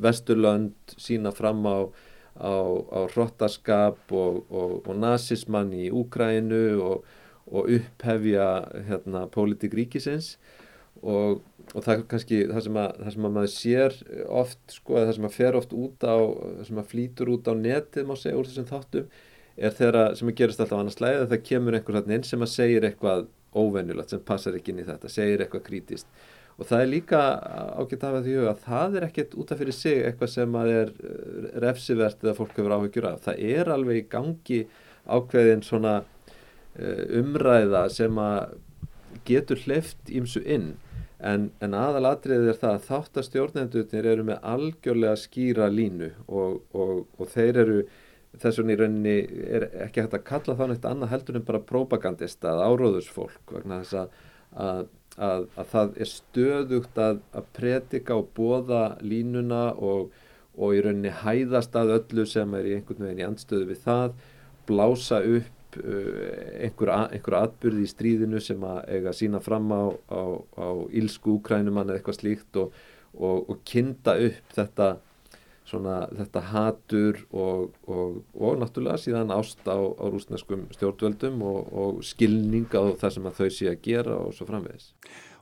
vesturlönd 0.05 0.95
sína 0.99 1.31
fram 1.35 1.63
á, 1.63 1.87
á, 2.35 2.53
á 2.91 2.99
hrottaskap 3.13 4.11
og, 4.11 4.43
og 4.51 4.91
nazismann 4.99 5.71
í 5.75 5.87
Úkrænu 5.93 6.65
og 6.81 7.69
upphefja 7.69 8.49
hérna, 8.89 9.27
pólitík 9.31 9.77
ríkisins. 9.77 10.35
Og 11.05 11.43
og 11.73 11.85
það 11.85 11.93
er 11.93 12.03
kannski 12.11 12.41
það 12.49 12.65
sem 12.67 12.77
að, 12.79 12.97
það 12.99 13.15
sem 13.15 13.27
að 13.27 13.33
maður 13.37 13.53
sér 13.53 13.95
oft 14.41 14.75
sko, 14.75 14.97
það 14.99 15.13
sem 15.17 15.27
að 15.27 15.37
fer 15.37 15.57
oft 15.59 15.73
út 15.75 16.05
á 16.05 16.15
það 16.15 16.67
sem 16.69 16.81
að 16.81 16.91
flýtur 16.91 17.31
út 17.33 17.49
á 17.49 17.53
netið 17.57 18.09
má 18.09 18.13
segja 18.19 18.37
úr 18.39 18.49
þessum 18.49 18.69
þáttum 18.69 19.09
er 19.55 19.75
þeirra 19.79 20.03
sem 20.19 20.29
að 20.29 20.37
gerast 20.41 20.61
alltaf 20.61 20.81
annars 20.81 21.01
læði 21.01 21.21
að 21.23 21.33
það 21.33 21.43
kemur 21.49 21.77
einhvers 21.79 22.13
inn 22.17 22.27
sem 22.27 22.45
að 22.45 22.53
segir 22.53 22.87
eitthvað 22.87 23.25
óvennulegt 23.55 24.13
sem 24.13 24.23
passar 24.25 24.57
ekki 24.57 24.73
inn 24.73 24.83
í 24.83 24.87
þetta, 24.87 25.11
segir 25.11 25.45
eitthvað 25.45 25.67
krítist 25.69 26.09
og 26.55 26.69
það 26.69 26.81
er 26.81 26.91
líka 26.91 27.21
ágætt 27.75 28.03
að 28.03 28.09
hafa 28.09 28.23
því 28.23 28.35
að 28.39 28.59
það 28.63 28.97
er 28.97 29.05
ekkert 29.09 29.33
út 29.41 29.51
af 29.51 29.59
fyrir 29.59 29.75
sig 29.75 30.01
eitthvað 30.07 30.31
sem 30.31 30.57
að 30.59 30.71
er 30.71 30.91
eh, 30.93 31.47
refsivert 31.65 32.23
eða 32.23 32.35
fólk 32.37 32.55
hefur 32.55 32.75
áhugjur 32.77 33.09
af, 33.09 33.25
það 33.25 33.41
er 33.51 33.71
alveg 33.75 33.99
í 33.99 34.05
gangi 34.11 34.61
ákveðin 35.05 35.65
svona 35.65 35.95
eh, 36.79 37.03
umræða 37.19 37.85
sem 37.91 38.21
að 38.21 38.55
getur 39.27 39.61
hleyft 39.65 40.11
ímsu 40.11 40.41
inn. 40.43 40.73
En, 41.25 41.49
en 41.63 41.73
aðalatriðið 41.73 42.49
er 42.51 42.57
það 42.61 42.73
að 42.75 42.87
þáttastjórnendurnir 42.89 44.07
eru 44.11 44.25
með 44.27 44.49
algjörlega 44.51 45.15
skýra 45.17 45.69
línu 45.71 46.11
og, 46.27 46.59
og, 46.75 47.05
og 47.17 47.31
þeir 47.31 47.61
eru 47.63 47.77
þess 48.41 48.59
vegna 48.59 48.75
í 48.75 48.79
rauninni 48.81 49.15
er 49.57 49.67
ekki 49.87 50.03
hægt 50.03 50.17
að 50.17 50.27
kalla 50.29 50.57
þá 50.59 50.63
neitt 50.71 50.85
annað 50.89 51.13
heldur 51.13 51.39
en 51.39 51.47
bara 51.47 51.63
propagandista 51.71 52.53
að 52.53 52.63
áróðursfólk 52.69 53.55
vegna 53.55 53.81
þess 53.83 53.97
að, 54.01 54.21
að, 54.65 54.85
að, 55.29 55.47
að 55.55 55.73
það 55.73 55.97
er 55.97 56.11
stöðugt 56.11 57.01
að 57.07 57.19
predika 57.57 58.19
og 58.19 58.31
bóða 58.37 58.85
línuna 59.01 59.65
og, 59.75 60.13
og 60.55 60.77
í 60.77 60.85
rauninni 60.85 61.13
hæðast 61.23 61.75
að 61.79 61.97
öllu 61.99 62.27
sem 62.29 62.55
er 62.59 62.71
í 62.71 62.77
einhvern 62.77 63.07
veginn 63.07 63.23
í 63.23 63.27
andstöðu 63.27 63.69
við 63.73 63.83
það, 63.87 64.17
blása 64.69 65.21
upp 65.23 65.51
Uh, 65.75 66.61
einhver, 66.63 66.87
einhver 67.11 67.35
atbyrði 67.41 67.83
í 67.83 67.89
stríðinu 67.91 68.39
sem 68.39 68.61
að 68.63 68.77
eiga 68.93 69.09
að 69.11 69.17
sína 69.17 69.41
fram 69.43 69.65
á, 69.75 69.91
á, 70.07 70.21
á 70.55 70.67
ílsku 70.95 71.33
úkrænumann 71.33 71.89
eða 71.89 71.99
eitthvað 71.99 72.19
slíkt 72.21 72.59
og, 72.61 72.77
og, 73.17 73.49
og 73.51 73.59
kinda 73.67 74.13
upp 74.23 74.55
þetta, 74.55 74.87
svona, 75.65 75.99
þetta 76.13 76.43
hatur 76.51 77.21
og, 77.33 77.77
og 77.87 78.59
náttúrulega 78.61 79.01
síðan 79.01 79.33
ást 79.35 79.63
á, 79.65 79.77
á 79.77 80.05
rúsneskum 80.05 80.67
stjórnvöldum 80.75 81.41
og 81.45 82.03
skilning 82.05 82.69
á 82.73 82.93
það 82.99 83.15
sem 83.17 83.29
að 83.29 83.39
þau 83.39 83.49
sé 83.57 83.71
að 83.71 83.81
gera 83.85 84.19
og 84.21 84.35
svo 84.37 84.49
framvegis. 84.49 84.91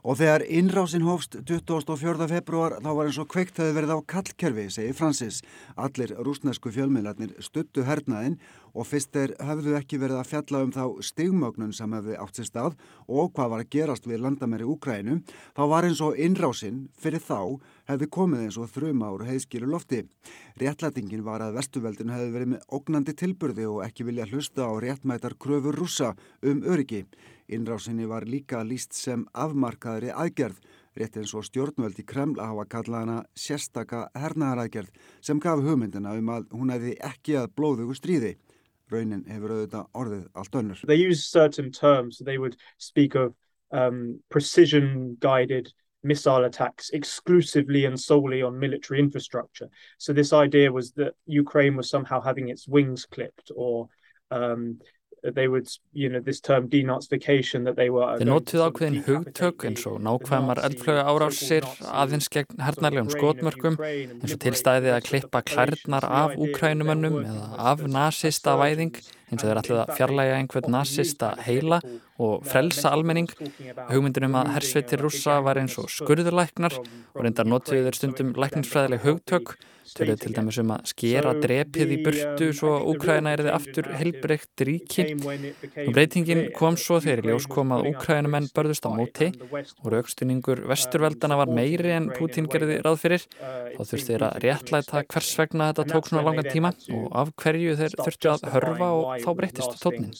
Og 0.04 0.18
þegar 0.20 0.42
innrásin 0.52 1.06
hófst 1.06 1.38
24. 1.48 2.26
februar 2.28 2.74
þá 2.84 2.90
var 2.90 3.08
eins 3.08 3.18
og 3.22 3.28
kveikt 3.32 3.56
hefði 3.56 3.76
verið 3.78 3.94
á 3.96 3.98
kallkerfi, 4.12 4.66
segir 4.74 4.96
Francis. 4.98 5.38
Allir 5.80 6.12
rúsnesku 6.20 6.72
fjölmiðlarnir 6.74 7.32
stuttu 7.40 7.86
hernaðinn 7.88 8.36
og 8.74 8.88
fyrst 8.88 9.16
er 9.16 9.34
hefðu 9.38 9.76
ekki 9.78 10.00
verið 10.02 10.20
að 10.20 10.30
fjalla 10.32 10.62
um 10.66 10.72
þá 10.74 10.84
stigmögnun 11.08 11.74
sem 11.76 11.94
hefði 11.94 12.18
átt 12.20 12.40
sér 12.40 12.48
stað 12.48 12.76
og 13.06 13.30
hvað 13.36 13.52
var 13.52 13.62
að 13.62 13.70
gerast 13.74 14.08
við 14.10 14.24
landamæri 14.24 14.66
Úkrænum, 14.66 15.22
þá 15.54 15.62
var 15.70 15.86
eins 15.86 16.02
og 16.04 16.18
innrásin 16.18 16.88
fyrir 16.98 17.22
þá 17.22 17.60
hefði 17.90 18.10
komið 18.18 18.46
eins 18.46 18.58
og 18.58 18.70
þrjum 18.74 19.04
ár 19.06 19.26
heiðskilu 19.28 19.70
lofti. 19.70 20.02
Réttlætingin 20.60 21.24
var 21.26 21.44
að 21.44 21.58
vestuveldin 21.60 22.12
hefði 22.14 22.34
verið 22.34 22.52
með 22.54 22.66
ógnandi 22.74 23.14
tilburði 23.18 23.68
og 23.70 23.82
ekki 23.86 24.08
vilja 24.08 24.28
hlusta 24.30 24.66
á 24.66 24.72
réttmætar 24.82 25.38
kröfur 25.38 25.78
rúsa 25.78 26.14
um 26.42 26.64
öryggi. 26.66 27.04
Innrásinni 27.48 28.06
var 28.08 28.24
líka 28.24 28.62
líst 28.64 28.96
sem 28.96 29.26
afmarkaðri 29.36 30.08
aðgerð, 30.14 30.56
rétt 30.96 31.18
eins 31.20 31.34
og 31.36 31.44
stjórnvöld 31.44 31.98
í 32.00 32.06
Kreml 32.08 32.38
að 32.38 32.52
hafa 32.54 32.64
kallað 32.72 33.02
hana 33.02 33.16
sérstaka 33.36 34.06
hernaðaraðgerð 34.16 34.94
sem 35.20 35.42
gaf 35.42 35.60
hugmyndina 35.60 36.14
um 36.16 36.30
að 36.32 36.46
hún 36.54 36.72
hefði 36.72 36.94
ekki 37.04 37.36
að 37.42 37.50
blóðugu 37.58 37.98
stríði. 37.98 38.36
Raunin 38.92 39.24
hefur 39.28 39.54
auðvitað 39.54 39.86
orðið 39.94 40.26
allt 40.34 40.58
önnur. 40.60 40.82
They 40.86 41.00
use 41.00 41.26
certain 41.26 41.70
terms, 41.72 42.18
they 42.18 42.38
would 42.38 42.56
speak 42.78 43.14
of 43.14 43.34
um, 43.72 44.20
precision 44.30 45.16
guided 45.20 45.72
missile 46.02 46.44
attacks 46.44 46.90
exclusively 46.90 47.86
and 47.86 47.98
solely 47.98 48.42
on 48.42 48.58
military 48.58 49.00
infrastructure. 49.00 49.68
So 49.98 50.12
this 50.12 50.32
idea 50.32 50.70
was 50.70 50.92
that 50.92 51.14
Ukraine 51.26 51.76
was 51.76 51.88
somehow 51.88 52.20
having 52.20 52.50
its 52.50 52.68
wings 52.68 53.06
clipped 53.06 53.50
or 53.56 53.88
um, 54.30 54.78
they 55.32 55.48
would, 55.48 55.68
you 55.92 56.08
know, 56.08 56.20
this 56.20 56.40
term 56.40 56.68
denazification 56.68 57.64
that 57.64 57.76
they 57.76 57.88
were 57.88 58.18
Þeir 58.20 58.28
notuð 58.28 58.64
ákveðin 58.66 58.98
hugtök 59.06 59.64
eins 59.68 59.84
og 59.88 60.00
nákvæmar 60.04 60.60
eldflögu 60.66 61.04
árásir 61.08 61.66
aðeins 61.88 62.28
gegn 62.32 62.60
hernarlegum 62.60 63.12
skotmörkum 63.14 63.78
eins 63.80 64.36
og 64.36 64.40
tilstæði 64.44 64.92
að 64.92 65.06
klippa 65.08 65.40
klærnar 65.46 66.04
af 66.04 66.36
úkrænumönnum 66.36 67.20
eða 67.24 67.50
af 67.72 67.84
nazista 67.88 68.58
væðing 68.60 68.98
eins 69.00 69.40
og 69.40 69.48
þeir 69.48 69.60
ætlaði 69.62 69.82
að 69.84 69.94
fjarlæga 69.98 70.38
einhvern 70.38 70.74
nazista 70.76 71.34
heila 71.46 71.80
og 72.20 72.44
frelsa 72.46 72.92
almenning. 72.92 73.30
hugmyndunum 73.90 74.36
að 74.38 74.52
hersveitir 74.58 75.02
rússa 75.02 75.40
var 75.42 75.58
eins 75.58 75.78
og 75.80 75.88
skurðurlæknar 75.90 76.76
og 76.78 77.22
reyndar 77.24 77.48
notuðu 77.48 77.86
þeir 77.88 77.98
stundum 77.98 78.34
lækningsfræðileg 78.36 79.06
hugtök 79.06 79.56
Töluð 79.92 80.20
til 80.22 80.32
dæmis 80.32 80.56
um 80.62 80.70
að 80.72 80.86
skera 80.88 81.32
drepið 81.36 81.90
í 81.92 81.98
burtu 82.04 82.46
svo 82.56 82.72
Úkræna 82.88 83.34
erði 83.36 83.50
aftur 83.52 83.88
helbreykt 83.98 84.62
ríki. 84.64 85.04
Og 85.84 85.90
breytingin 85.92 86.46
kom 86.56 86.78
svo 86.80 87.00
þegar 87.04 87.20
í 87.20 87.26
ljós 87.28 87.46
kom 87.52 87.74
að 87.76 87.90
Úkrænumenn 87.90 88.48
börðust 88.56 88.88
á 88.88 88.90
móti 88.96 89.28
og 89.52 89.88
raukstunningur 89.92 90.64
vesturveldana 90.70 91.36
var 91.40 91.52
meiri 91.52 91.92
en 91.98 92.08
Putin 92.16 92.48
gerði 92.50 92.80
ráð 92.84 92.98
fyrir. 93.02 93.26
Þá 93.36 93.82
þurfti 93.82 94.08
þeir 94.08 94.24
að 94.28 94.38
réttlæta 94.46 95.04
hvers 95.04 95.32
vegna 95.42 95.68
þetta 95.72 95.84
tók 95.92 96.08
svona 96.08 96.24
langan 96.30 96.48
tíma 96.48 96.70
og 96.96 97.06
af 97.24 97.34
hverju 97.44 97.76
þeir 97.82 97.98
þurfti 98.00 98.32
að 98.32 98.48
hörfa 98.54 98.88
og 99.00 99.04
þá 99.20 99.30
breytist 99.40 99.72
tónin. 99.84 100.12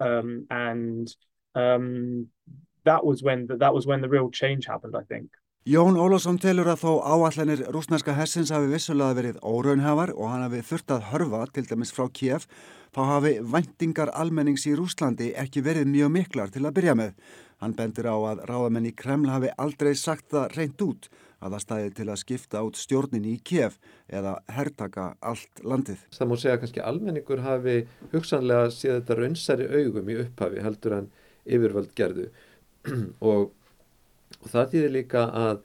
Um, 0.00 0.46
and 0.48 1.08
um, 1.56 2.28
that 2.88 3.04
was 3.04 3.22
when 3.22 3.46
the, 3.46 3.56
that 3.64 3.74
was 3.76 3.86
when 3.86 4.00
the 4.00 4.10
real 4.16 4.30
change 4.40 4.66
happened 4.72 4.96
I 4.96 5.04
think. 5.12 5.28
Jón 5.68 5.98
Ólásson 6.00 6.38
telur 6.40 6.70
að 6.72 6.80
þó 6.80 6.92
áallanir 7.04 7.60
rúsnarska 7.74 8.14
hessins 8.16 8.48
hafi 8.54 8.70
vissulega 8.70 9.16
verið 9.18 9.40
óraunhafar 9.44 10.14
og 10.14 10.30
hann 10.30 10.46
hafi 10.46 10.62
þurft 10.64 10.94
að 10.94 11.02
hörfa 11.10 11.40
til 11.52 11.66
dæmis 11.68 11.92
frá 11.92 12.06
Kiev 12.08 12.46
þá 12.96 13.00
hafi 13.10 13.32
vendingar 13.42 14.08
almennings 14.16 14.64
í 14.64 14.72
Rúslandi 14.78 15.28
ekki 15.36 15.60
verið 15.66 15.90
mjög 15.92 16.14
miklar 16.14 16.54
til 16.54 16.64
að 16.64 16.74
byrja 16.78 16.96
með. 16.96 17.12
Hann 17.60 17.76
bendir 17.76 18.08
á 18.08 18.16
að 18.16 18.42
ráðamenn 18.48 18.88
í 18.88 18.94
Kreml 18.96 19.28
hafi 19.28 19.52
aldrei 19.60 19.92
sagt 19.92 20.30
það 20.32 20.56
reynd 20.56 20.88
út 20.88 21.12
að 21.44 21.52
það 21.52 21.64
stæði 21.66 21.94
til 22.00 22.08
að 22.08 22.20
skipta 22.22 22.64
út 22.64 22.80
stjórnin 22.80 23.28
í 23.28 23.36
Kiev 23.44 23.76
eða 24.08 24.38
herrtaka 24.48 25.08
allt 25.20 25.62
landið. 25.62 26.00
Það 26.16 26.30
múi 26.32 26.40
segja 26.40 26.58
kannski 26.62 26.80
almenningur 26.80 27.44
hafi 27.44 27.80
hugsanlega 28.14 28.72
séð 28.72 29.02
þetta 29.02 29.20
raunsæri 29.20 29.68
augum 29.68 30.08
í 30.08 30.20
upphafi 30.24 30.64
heldur 30.64 31.02
en 31.02 31.10
yfirvöld 31.44 31.92
gerðu 31.98 32.30
og, 33.30 33.50
og 34.38 34.46
það 34.52 34.72
þýðir 34.74 34.94
líka 34.98 35.24
að 35.34 35.64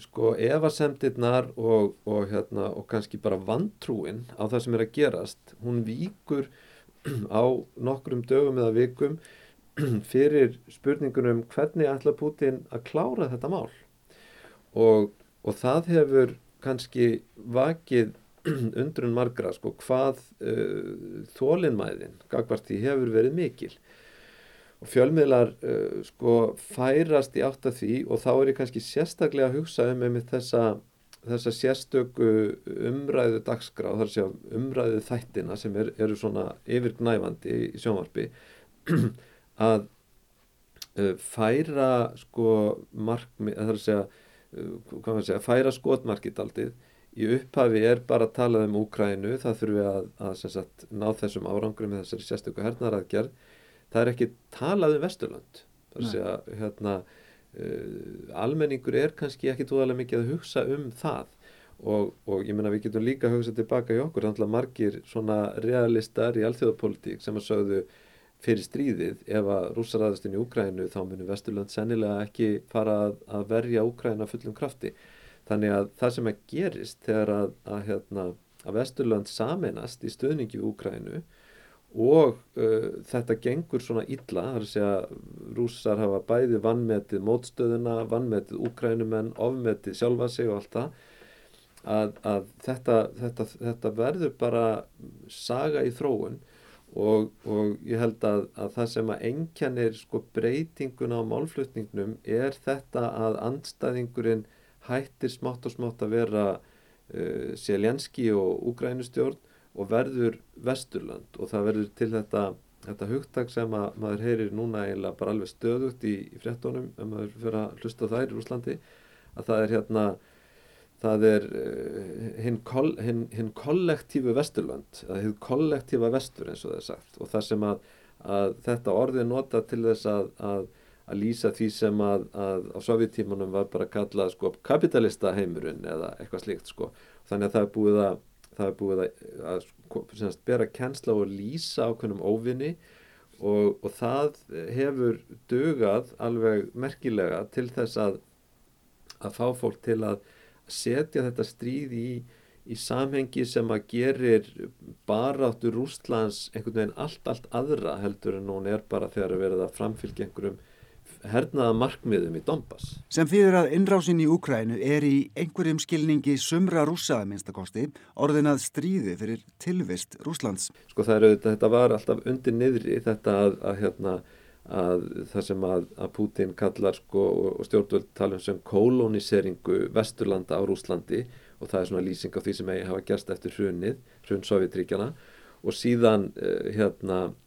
sko 0.00 0.32
efasemtirnar 0.40 1.50
og, 1.60 1.96
og, 2.08 2.22
hérna, 2.30 2.70
og 2.72 2.86
kannski 2.88 3.18
bara 3.20 3.36
vantrúin 3.36 4.24
á 4.40 4.48
það 4.48 4.62
sem 4.64 4.76
er 4.76 4.84
að 4.86 4.94
gerast 4.96 5.56
hún 5.64 5.82
víkur 5.84 6.48
á 7.28 7.44
nokkrum 7.76 8.24
dögum 8.28 8.60
eða 8.62 8.72
vikum 8.76 9.18
fyrir 10.12 10.56
spurningunum 10.72 11.44
hvernig 11.52 11.90
ætla 11.90 12.16
Putin 12.16 12.62
að 12.72 12.86
klára 12.88 13.28
þetta 13.32 13.52
mál. 13.52 13.68
Og, 14.76 15.12
og 15.44 15.58
það 15.60 15.92
hefur 15.92 16.36
kannski 16.64 17.10
vakið 17.36 18.14
undrun 18.80 19.14
margra 19.16 19.52
sko 19.54 19.74
hvað 19.82 20.22
uh, 20.40 21.22
þólinnmæðin 21.36 22.16
gagvart 22.32 22.68
því 22.68 22.82
hefur 22.86 23.14
verið 23.14 23.36
mikil 23.36 23.72
og 24.82 24.90
fjölmiðlar 24.92 25.54
uh, 25.64 26.02
sko 26.04 26.34
færast 26.60 27.36
í 27.38 27.44
átt 27.46 27.68
að 27.68 27.80
því 27.80 27.94
og 28.10 28.20
þá 28.22 28.30
er 28.34 28.50
ég 28.50 28.58
kannski 28.58 28.82
sérstaklega 28.84 29.48
að 29.50 29.58
hugsa 29.60 29.88
um 29.92 30.04
með 30.04 30.28
þessa, 30.34 30.62
þessa 31.26 31.54
sérstöku 31.56 32.30
umræðu 32.90 33.40
dagskrá, 33.46 33.94
þar 34.02 34.12
sé 34.12 34.26
umræðu 34.58 35.00
þættina 35.08 35.56
sem 35.60 35.76
er, 35.80 35.94
eru 35.96 36.18
svona 36.18 36.50
yfirgnæfandi 36.68 37.60
í 37.70 37.82
sjónvarpi 37.82 38.28
að 39.70 39.88
uh, 39.88 41.14
færa 41.20 41.90
sko 42.20 42.50
markmi, 42.92 43.56
þar 43.56 43.78
að 43.78 43.82
segja, 43.86 44.04
uh, 44.60 45.16
segja, 45.22 45.40
færa 45.44 45.72
skotmarkið 45.72 46.44
aldrei 46.44 46.68
í 47.16 47.26
upphafi 47.32 47.80
er 47.88 48.02
bara 48.04 48.28
að 48.28 48.34
tala 48.36 48.66
um 48.66 48.74
Úkrænu, 48.82 49.38
það 49.40 49.60
þurfum 49.62 49.78
við 49.78 49.86
að, 49.88 50.08
að 50.20 50.40
sagt, 50.52 50.84
ná 50.92 51.06
þessum 51.16 51.46
árangrum 51.48 51.94
með 51.94 52.02
þessari 52.04 52.26
sérstöku 52.26 52.64
hernaraðgerð 52.66 53.54
það 53.92 54.02
er 54.02 54.12
ekki 54.12 54.30
talað 54.54 54.98
um 54.98 55.06
Vesturland 55.06 55.62
þar 55.96 56.10
sé 56.10 56.22
að 56.22 56.50
hérna, 56.60 56.94
uh, 57.56 58.36
almenningur 58.44 58.98
er 58.98 59.14
kannski 59.16 59.50
ekki 59.52 59.68
tóðalega 59.68 60.02
mikið 60.02 60.22
að 60.22 60.32
hugsa 60.34 60.66
um 60.76 60.90
það. 60.96 61.32
Og, 61.76 62.14
og 62.24 62.46
ég 62.48 62.56
menna 62.56 62.72
við 62.72 62.86
getum 62.86 63.04
líka 63.04 63.28
að 63.28 63.34
hugsa 63.36 63.52
tilbaka 63.52 63.92
í 63.92 64.00
okkur, 64.00 64.24
þannig 64.24 64.46
að 64.46 64.52
margir 64.54 64.94
svona 65.04 65.36
realistar 65.60 66.38
í 66.40 66.44
alþjóðapolítík 66.48 67.20
sem 67.20 67.36
að 67.36 67.44
sögðu 67.50 67.80
fyrir 68.44 68.64
stríðið. 68.64 69.26
Ef 69.28 69.50
að 69.52 69.66
rússaræðastinn 69.76 70.38
í 70.38 70.40
Úkrænu 70.40 70.88
þá 70.92 70.98
munir 71.02 71.28
Vesturland 71.28 71.72
sennilega 71.72 72.24
ekki 72.24 72.48
fara 72.72 72.96
að, 73.08 73.18
að 73.28 73.46
verja 73.52 73.84
Úkræna 73.84 74.28
fullum 74.30 74.56
krafti. 74.56 74.94
Þannig 75.46 75.76
að 75.76 75.90
það 76.00 76.14
sem 76.16 76.30
að 76.30 76.40
gerist 76.50 77.02
þegar 77.06 77.34
að, 77.34 77.52
að, 77.68 77.82
hérna, 77.90 78.26
að 78.64 78.78
Vesturland 78.80 79.30
saminast 79.30 80.04
í 80.04 80.12
stöðningi 80.16 80.62
Úkrænu 80.64 81.22
og 81.96 82.36
uh, 82.60 82.88
þetta 83.08 83.38
gengur 83.40 83.82
svona 83.82 84.04
illa, 84.04 84.42
það 84.50 84.56
er 84.58 84.64
að 84.64 84.70
segja 84.70 85.56
rússar 85.56 86.00
hafa 86.02 86.22
bæði 86.28 86.60
vannmetið 86.64 87.22
mótstöðuna, 87.24 88.00
vannmetið 88.10 88.64
úkrænumenn, 88.68 89.32
ofmetið 89.40 89.96
sjálfa 89.96 90.28
sig 90.32 90.50
og 90.50 90.60
allt 90.60 90.76
það 90.76 90.90
að, 91.86 92.12
að 92.26 92.50
þetta, 92.66 92.98
þetta, 93.20 93.46
þetta 93.54 93.94
verður 94.00 94.36
bara 94.40 94.66
saga 95.30 95.86
í 95.86 95.94
þróun. 95.94 96.40
Og, 96.96 97.26
og 97.44 97.74
ég 97.84 98.00
held 98.00 98.22
að, 98.24 98.46
að 98.56 98.70
það 98.76 98.86
sem 98.92 99.10
að 99.12 99.24
enkjanir 99.28 99.96
sko 99.98 100.22
breytinguna 100.36 101.18
á 101.20 101.28
málflutningnum 101.28 102.14
er 102.24 102.56
þetta 102.64 103.10
að 103.26 103.36
andstæðingurinn 103.50 104.46
hættir 104.86 105.32
smátt 105.34 105.66
og 105.68 105.74
smátt 105.74 106.04
að 106.06 106.14
vera 106.14 106.44
uh, 106.56 107.50
Sjelenski 107.58 108.30
og 108.32 108.64
úkrænustjórn 108.72 109.36
og 109.76 109.90
verður 109.90 110.38
vesturland. 110.66 111.28
Og 111.38 111.50
það 111.50 111.66
verður 111.70 111.90
til 111.98 112.08
þetta, 112.14 112.44
þetta 112.86 113.10
hugtak 113.10 113.52
sem 113.52 113.76
að 113.76 113.98
maður 114.02 114.24
heyrir 114.26 114.54
núna 114.56 114.86
eiginlega 114.86 115.18
bara 115.20 115.34
alveg 115.34 115.52
stöðugt 115.52 116.06
í, 116.08 116.14
í 116.32 116.40
fréttonum 116.42 116.88
ef 116.94 117.10
maður 117.10 117.34
fyrir 117.36 117.60
að 117.60 117.82
hlusta 117.82 118.08
þær 118.12 118.32
í 118.32 118.40
Úslandi 118.40 118.78
að 119.36 119.50
það 119.50 119.62
er 119.64 119.74
hérna 119.74 120.06
það 121.02 121.26
er 121.28 121.46
uh, 121.50 122.24
hinn 122.40 122.62
kol, 122.64 122.94
hin, 123.04 123.26
hin 123.36 123.52
kollektífu 123.56 124.32
vesturland 124.36 125.02
eða 125.04 125.20
hinn 125.24 125.36
kollektífa 125.44 126.10
vestur 126.14 126.50
eins 126.52 126.64
og 126.64 126.72
það 126.72 126.80
er 126.80 126.88
sagt. 126.88 127.20
Og 127.20 127.30
það 127.32 127.46
sem 127.50 127.66
að, 127.68 127.90
að 128.36 128.56
þetta 128.68 128.98
orðið 129.04 129.28
nota 129.32 129.62
til 129.68 129.82
þess 129.84 130.08
að, 130.12 130.30
að, 130.52 130.70
að 131.06 131.20
lýsa 131.20 131.52
því 131.54 131.68
sem 131.74 132.00
að 132.06 132.24
á 132.32 132.78
sovjetímanum 132.88 133.52
var 133.54 133.68
bara 133.72 133.90
kallað 133.92 134.32
sko 134.34 134.54
kapitalista 134.66 135.34
heimurinn 135.36 135.84
eða 135.84 136.14
eitthvað 136.16 136.46
slíkt 136.46 136.72
sko. 136.72 136.90
Þannig 137.28 137.50
að 137.50 137.58
það 137.58 137.66
er 137.66 137.74
búið 137.76 138.00
að 138.06 138.24
það 138.56 138.70
er 138.70 138.78
búið 138.80 139.02
að, 139.04 139.24
að, 139.54 139.66
að 140.28 140.38
bera 140.48 140.68
kennsla 140.78 141.16
og 141.16 141.32
lýsa 141.32 141.90
ákveðnum 141.90 142.22
óvinni 142.24 142.76
og, 143.40 143.76
og 143.84 143.90
það 143.98 144.40
hefur 144.76 145.20
dögað 145.50 146.14
alveg 146.22 146.70
merkilega 146.74 147.44
til 147.52 147.68
þess 147.74 148.00
að 148.00 148.18
að 149.24 149.36
fá 149.36 149.46
fólk 149.56 149.78
til 149.84 150.00
að 150.04 150.24
setja 150.68 151.24
þetta 151.24 151.46
stríð 151.46 151.94
í, 151.96 152.10
í 152.66 152.76
samhengi 152.80 153.44
sem 153.48 153.70
að 153.72 153.86
gerir 153.92 154.48
bara 155.08 155.50
áttur 155.50 155.76
Rústlands 155.76 156.46
einhvern 156.52 156.78
veginn 156.80 156.96
allt, 157.00 157.22
allt 157.30 157.46
aðra 157.54 157.96
heldur 158.02 158.40
en 158.40 158.50
hún 158.50 158.68
er 158.70 158.84
bara 158.88 159.10
þegar 159.12 159.36
að 159.36 159.44
verða 159.44 159.68
framfylgja 159.76 160.26
einhverjum 160.26 160.58
hernaða 161.32 161.74
markmiðum 161.76 162.38
í 162.38 162.42
Donbass. 162.46 162.96
Sem 163.12 163.28
fyrir 163.30 163.56
að 163.58 163.72
innrásin 163.76 164.22
í 164.22 164.28
Úkrænu 164.30 164.78
er 164.82 165.04
í 165.06 165.28
einhverjum 165.38 165.80
skilningi 165.82 166.36
sumra 166.40 166.86
rúsaða 166.88 167.28
minnstakosti 167.30 167.88
orðin 168.22 168.50
að 168.50 168.62
stríði 168.64 169.16
fyrir 169.20 169.44
tilvist 169.62 170.18
Rúslands. 170.26 170.70
Sko 170.92 171.06
það 171.06 171.20
eru, 171.20 171.38
þetta 171.46 171.70
var 171.72 171.94
alltaf 171.96 172.24
undir 172.26 172.56
niðri 172.56 172.98
þetta 173.04 173.38
að, 173.44 173.56
að 173.62 173.80
hérna 173.84 174.18
að 174.66 175.02
það 175.30 175.46
sem 175.46 175.64
að, 175.68 175.88
að 175.94 176.12
Putin 176.16 176.52
kallar 176.58 176.96
sko 176.98 177.24
og 177.52 177.66
stjórnvöld 177.68 178.08
tala 178.18 178.40
um 178.40 178.42
sem 178.42 178.56
koloniseringu 178.66 179.84
vesturlanda 179.94 180.58
á 180.58 180.62
Rúslandi 180.66 181.22
og 181.60 181.70
það 181.70 181.80
er 181.80 181.90
svona 181.92 182.06
lýsing 182.08 182.34
á 182.34 182.40
því 182.42 182.54
sem 182.58 182.72
eigi 182.74 182.88
hafa 182.88 183.04
gerst 183.06 183.30
eftir 183.30 183.54
hrunnið, 183.54 184.00
hrunn 184.26 184.42
Sovjetríkjana 184.46 185.12
og 185.62 185.76
síðan 185.76 186.32
uh, 186.34 186.72
hérna 186.74 187.20
Eh, 187.28 187.45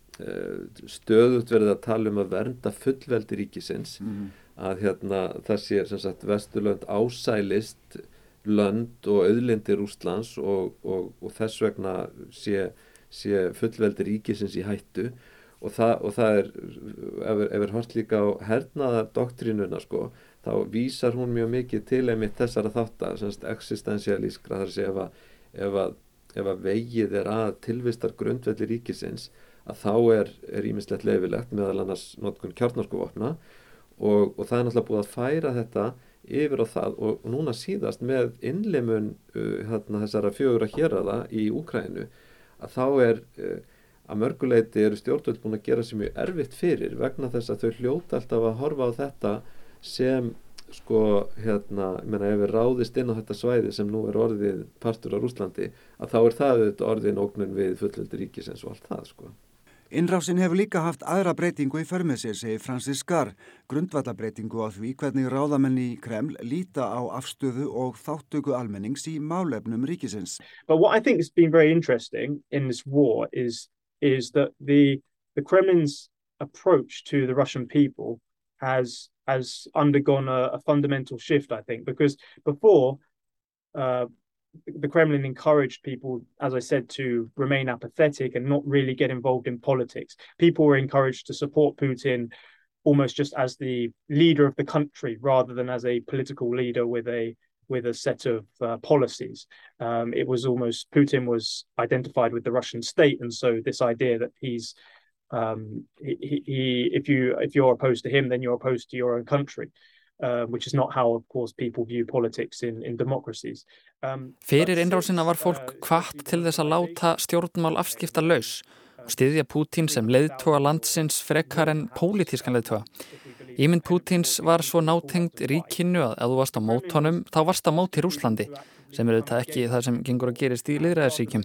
stöðut 0.89 1.51
verið 1.53 1.73
að 1.73 1.81
tala 1.85 2.11
um 2.11 2.21
að 2.21 2.31
vernda 2.33 2.71
fullveldi 2.75 3.39
ríkisins 3.39 3.99
mm 4.01 4.07
-hmm. 4.07 4.29
að 4.69 4.81
hérna 4.83 5.21
það 5.47 5.59
sé 5.65 5.85
sem 5.85 5.99
sagt 5.99 6.25
vesturlönd 6.27 6.83
ásælist 6.87 7.99
lönd 8.45 9.07
og 9.07 9.25
auðlindir 9.25 9.81
Úslands 9.83 10.37
og, 10.37 10.75
og, 10.83 11.13
og 11.21 11.31
þess 11.31 11.61
vegna 11.61 12.09
sé, 12.31 12.71
sé 13.09 13.51
fullveldi 13.53 14.03
ríkisins 14.03 14.55
í 14.55 14.63
hættu 14.63 15.11
og 15.59 15.73
það, 15.75 15.93
og 16.01 16.13
það 16.15 16.37
er 16.39 16.51
ef, 17.31 17.41
ef 17.51 17.61
við 17.63 17.73
hort 17.75 17.95
líka 17.95 18.21
á 18.23 18.27
hernaðar 18.47 19.09
doktrínuna 19.15 19.79
sko 19.83 20.11
þá 20.45 20.51
vísar 20.71 21.17
hún 21.19 21.35
mjög 21.35 21.49
mikið 21.55 21.85
til 21.89 22.05
einmitt 22.09 22.37
þessara 22.39 22.71
þáttar, 22.71 23.17
semst 23.19 23.43
existensialískra 23.43 24.61
þar 24.63 24.71
segja 24.71 24.89
ef 24.93 25.01
að, 25.03 25.11
ef 25.67 25.79
að, 25.83 25.95
ef 26.35 26.51
að 26.53 26.63
vegið 26.63 27.15
er 27.19 27.27
að 27.27 27.53
tilvistar 27.65 28.15
grundvelli 28.15 28.69
ríkisins 28.71 29.29
að 29.69 29.81
þá 29.83 29.93
er 30.17 30.67
ímislegt 30.69 31.05
leifilegt 31.07 31.55
meðal 31.55 31.83
annars 31.83 32.11
notkun 32.21 32.55
kjarnarskuvopna 32.57 33.33
og, 33.99 34.35
og 34.35 34.45
það 34.45 34.59
er 34.59 34.67
náttúrulega 34.67 34.87
búið 34.89 35.01
að 35.01 35.11
færa 35.13 35.55
þetta 35.57 35.87
yfir 36.29 36.63
á 36.63 36.67
það 36.69 36.97
og, 36.97 37.19
og 37.23 37.33
núna 37.33 37.55
síðast 37.55 38.03
með 38.05 38.31
innleimun 38.45 39.13
uh, 39.35 39.59
hérna, 39.69 40.03
þessara 40.03 40.33
fjögur 40.35 40.67
að 40.67 40.83
að 40.89 41.11
það 41.11 41.37
í 41.41 41.45
Úkrænu 41.59 42.07
að 42.59 42.75
þá 42.75 42.85
er 43.05 43.23
uh, 43.39 43.57
að 44.09 44.21
mörguleiti 44.23 44.83
eru 44.83 44.97
stjórnvöld 44.97 45.41
búin 45.43 45.57
að 45.57 45.65
gera 45.69 45.85
sér 45.85 46.01
mjög 46.01 46.21
erfitt 46.25 46.55
fyrir 46.57 46.95
vegna 46.99 47.29
þess 47.33 47.53
að 47.53 47.65
þau 47.65 47.79
hljóta 47.79 48.19
alltaf 48.19 48.45
að 48.49 48.61
horfa 48.63 48.87
á 48.89 48.91
þetta 48.99 49.33
sem 49.85 50.31
sko 50.73 51.01
hérna, 51.41 51.91
ég 51.97 52.09
menna 52.09 52.29
ef 52.29 52.41
við 52.43 52.51
ráðist 52.53 52.97
inn 53.01 53.09
á 53.09 53.17
þetta 53.17 53.37
svæði 53.37 53.73
sem 53.73 53.89
nú 53.89 54.03
er 54.09 54.17
orðið 54.21 54.65
partur 54.83 55.15
á 55.17 55.21
Rúslandi 55.21 55.71
að 55.97 56.13
þá 56.13 56.19
er 56.19 56.37
það 56.39 56.65
orðin 56.85 57.21
ógnun 57.21 57.55
við 57.57 57.77
fullöldi 57.81 58.21
ríkisins 58.21 58.65
og 58.65 58.75
allt 58.75 58.89
það 58.89 59.07
sko. 59.13 59.31
Innrásin 59.89 60.37
hefur 60.37 60.57
líka 60.59 60.83
haft 60.85 61.01
aðra 61.01 61.31
breytingu 61.33 61.79
í 61.81 61.85
förmið 61.89 62.19
sér, 62.21 62.35
segir 62.37 62.59
Francis 62.61 62.99
Skarr, 63.01 63.31
grundvallabreitingu 63.71 64.61
á 64.61 64.69
því 64.69 64.91
hvernig 65.01 65.29
ráðamenn 65.33 65.79
í 65.81 65.87
Kreml 65.97 66.35
líta 66.45 66.85
á 66.85 67.01
afstöðu 67.17 67.65
og 67.73 67.97
þáttöku 67.97 68.53
almennings 68.53 69.07
í 69.09 69.17
málefnum 69.17 69.87
ríkisins. 69.89 70.37
But 70.67 70.77
what 70.77 70.93
I 70.93 71.01
think 71.01 71.17
has 71.17 71.31
been 71.33 71.49
very 71.49 71.71
interesting 71.71 72.43
in 72.51 72.67
this 72.67 72.85
war 72.85 73.27
is, 73.33 73.69
is 74.01 74.29
that 74.37 74.53
the, 74.61 75.01
the 75.35 75.41
Kremlin's 75.41 76.09
approach 76.39 77.03
to 77.05 77.25
the 77.25 77.33
Russian 77.33 77.65
people 77.65 78.19
has 78.61 79.09
has 79.29 79.67
undergone 79.75 80.27
a, 80.27 80.49
a 80.53 80.59
fundamental 80.59 81.17
shift, 81.17 81.51
I 81.51 81.61
think, 81.61 81.85
because 81.85 82.17
before 82.45 82.97
uh, 83.75 84.05
the 84.65 84.87
Kremlin 84.87 85.25
encouraged 85.25 85.83
people, 85.83 86.23
as 86.41 86.53
I 86.53 86.59
said, 86.59 86.89
to 86.89 87.29
remain 87.35 87.69
apathetic 87.69 88.35
and 88.35 88.45
not 88.45 88.65
really 88.65 88.95
get 88.95 89.11
involved 89.11 89.47
in 89.47 89.59
politics. 89.59 90.15
People 90.37 90.65
were 90.65 90.77
encouraged 90.77 91.27
to 91.27 91.33
support 91.33 91.77
Putin 91.77 92.31
almost 92.83 93.15
just 93.15 93.33
as 93.37 93.57
the 93.57 93.89
leader 94.09 94.45
of 94.45 94.55
the 94.55 94.63
country 94.63 95.17
rather 95.21 95.53
than 95.53 95.69
as 95.69 95.85
a 95.85 95.99
political 96.01 96.55
leader 96.55 96.87
with 96.87 97.07
a 97.07 97.35
with 97.67 97.85
a 97.85 97.93
set 97.93 98.25
of 98.25 98.45
uh, 98.61 98.77
policies. 98.77 99.45
Um, 99.79 100.13
it 100.13 100.27
was 100.27 100.45
almost 100.45 100.89
Putin 100.91 101.25
was 101.25 101.65
identified 101.77 102.33
with 102.33 102.43
the 102.43 102.51
Russian 102.51 102.81
state, 102.81 103.19
and 103.21 103.31
so 103.31 103.59
this 103.63 103.81
idea 103.81 104.17
that 104.19 104.31
he's 104.39 104.73
um, 105.31 105.85
he, 105.99 106.41
he, 106.45 106.89
if 106.91 107.07
you 107.07 107.37
if 107.39 107.53
you're 107.53 107.73
opposed 107.73 108.03
to 108.05 108.09
him, 108.09 108.29
then 108.29 108.41
you're 108.41 108.55
opposed 108.55 108.89
to 108.89 108.97
your 108.97 109.17
own 109.17 109.25
country. 109.25 109.69
Uh, 110.21 110.43
which 110.51 110.67
is 110.67 110.73
not 110.73 110.91
how, 110.93 111.15
of 111.15 111.23
course, 111.29 111.53
people 111.53 111.85
view 111.85 112.05
politics 112.05 112.61
in, 112.61 112.83
in 112.83 112.97
democracies. 112.97 113.65
Um, 114.03 114.33
Fyrir 114.43 114.75
innrásina 114.75 115.23
var 115.23 115.37
fólk 115.39 115.77
kvart 115.79 116.25
til 116.27 116.41
þess 116.43 116.59
að 116.59 116.71
láta 116.73 117.13
stjórnmál 117.23 117.79
afskipta 117.79 118.19
laus 118.19 118.57
og 118.99 119.13
styðja 119.13 119.45
Pútín 119.47 119.87
sem 119.87 120.11
leiðtoga 120.11 120.59
landsins 120.59 121.21
frekar 121.23 121.71
en 121.71 121.85
pólitískan 121.95 122.57
leiðtoga. 122.57 122.83
Ímynd 123.55 123.85
Pútins 123.87 124.41
var 124.43 124.59
svo 124.59 124.83
nátengt 124.83 125.39
ríkinu 125.39 126.03
að 126.09 126.17
ef 126.17 126.33
þú 126.33 126.41
varst 126.41 126.59
á 126.59 126.61
mótónum, 126.67 127.23
þá 127.31 127.39
varst 127.53 127.71
á 127.71 127.75
móti 127.79 128.03
Rúslandi 128.03 128.49
sem 128.95 129.09
eru 129.09 129.21
þetta 129.21 129.39
ekki 129.43 129.65
það 129.71 129.83
sem 129.87 129.97
gengur 130.05 130.31
að 130.31 130.39
gerist 130.39 130.69
í 130.71 130.77
liðræðarsíkjum. 130.83 131.43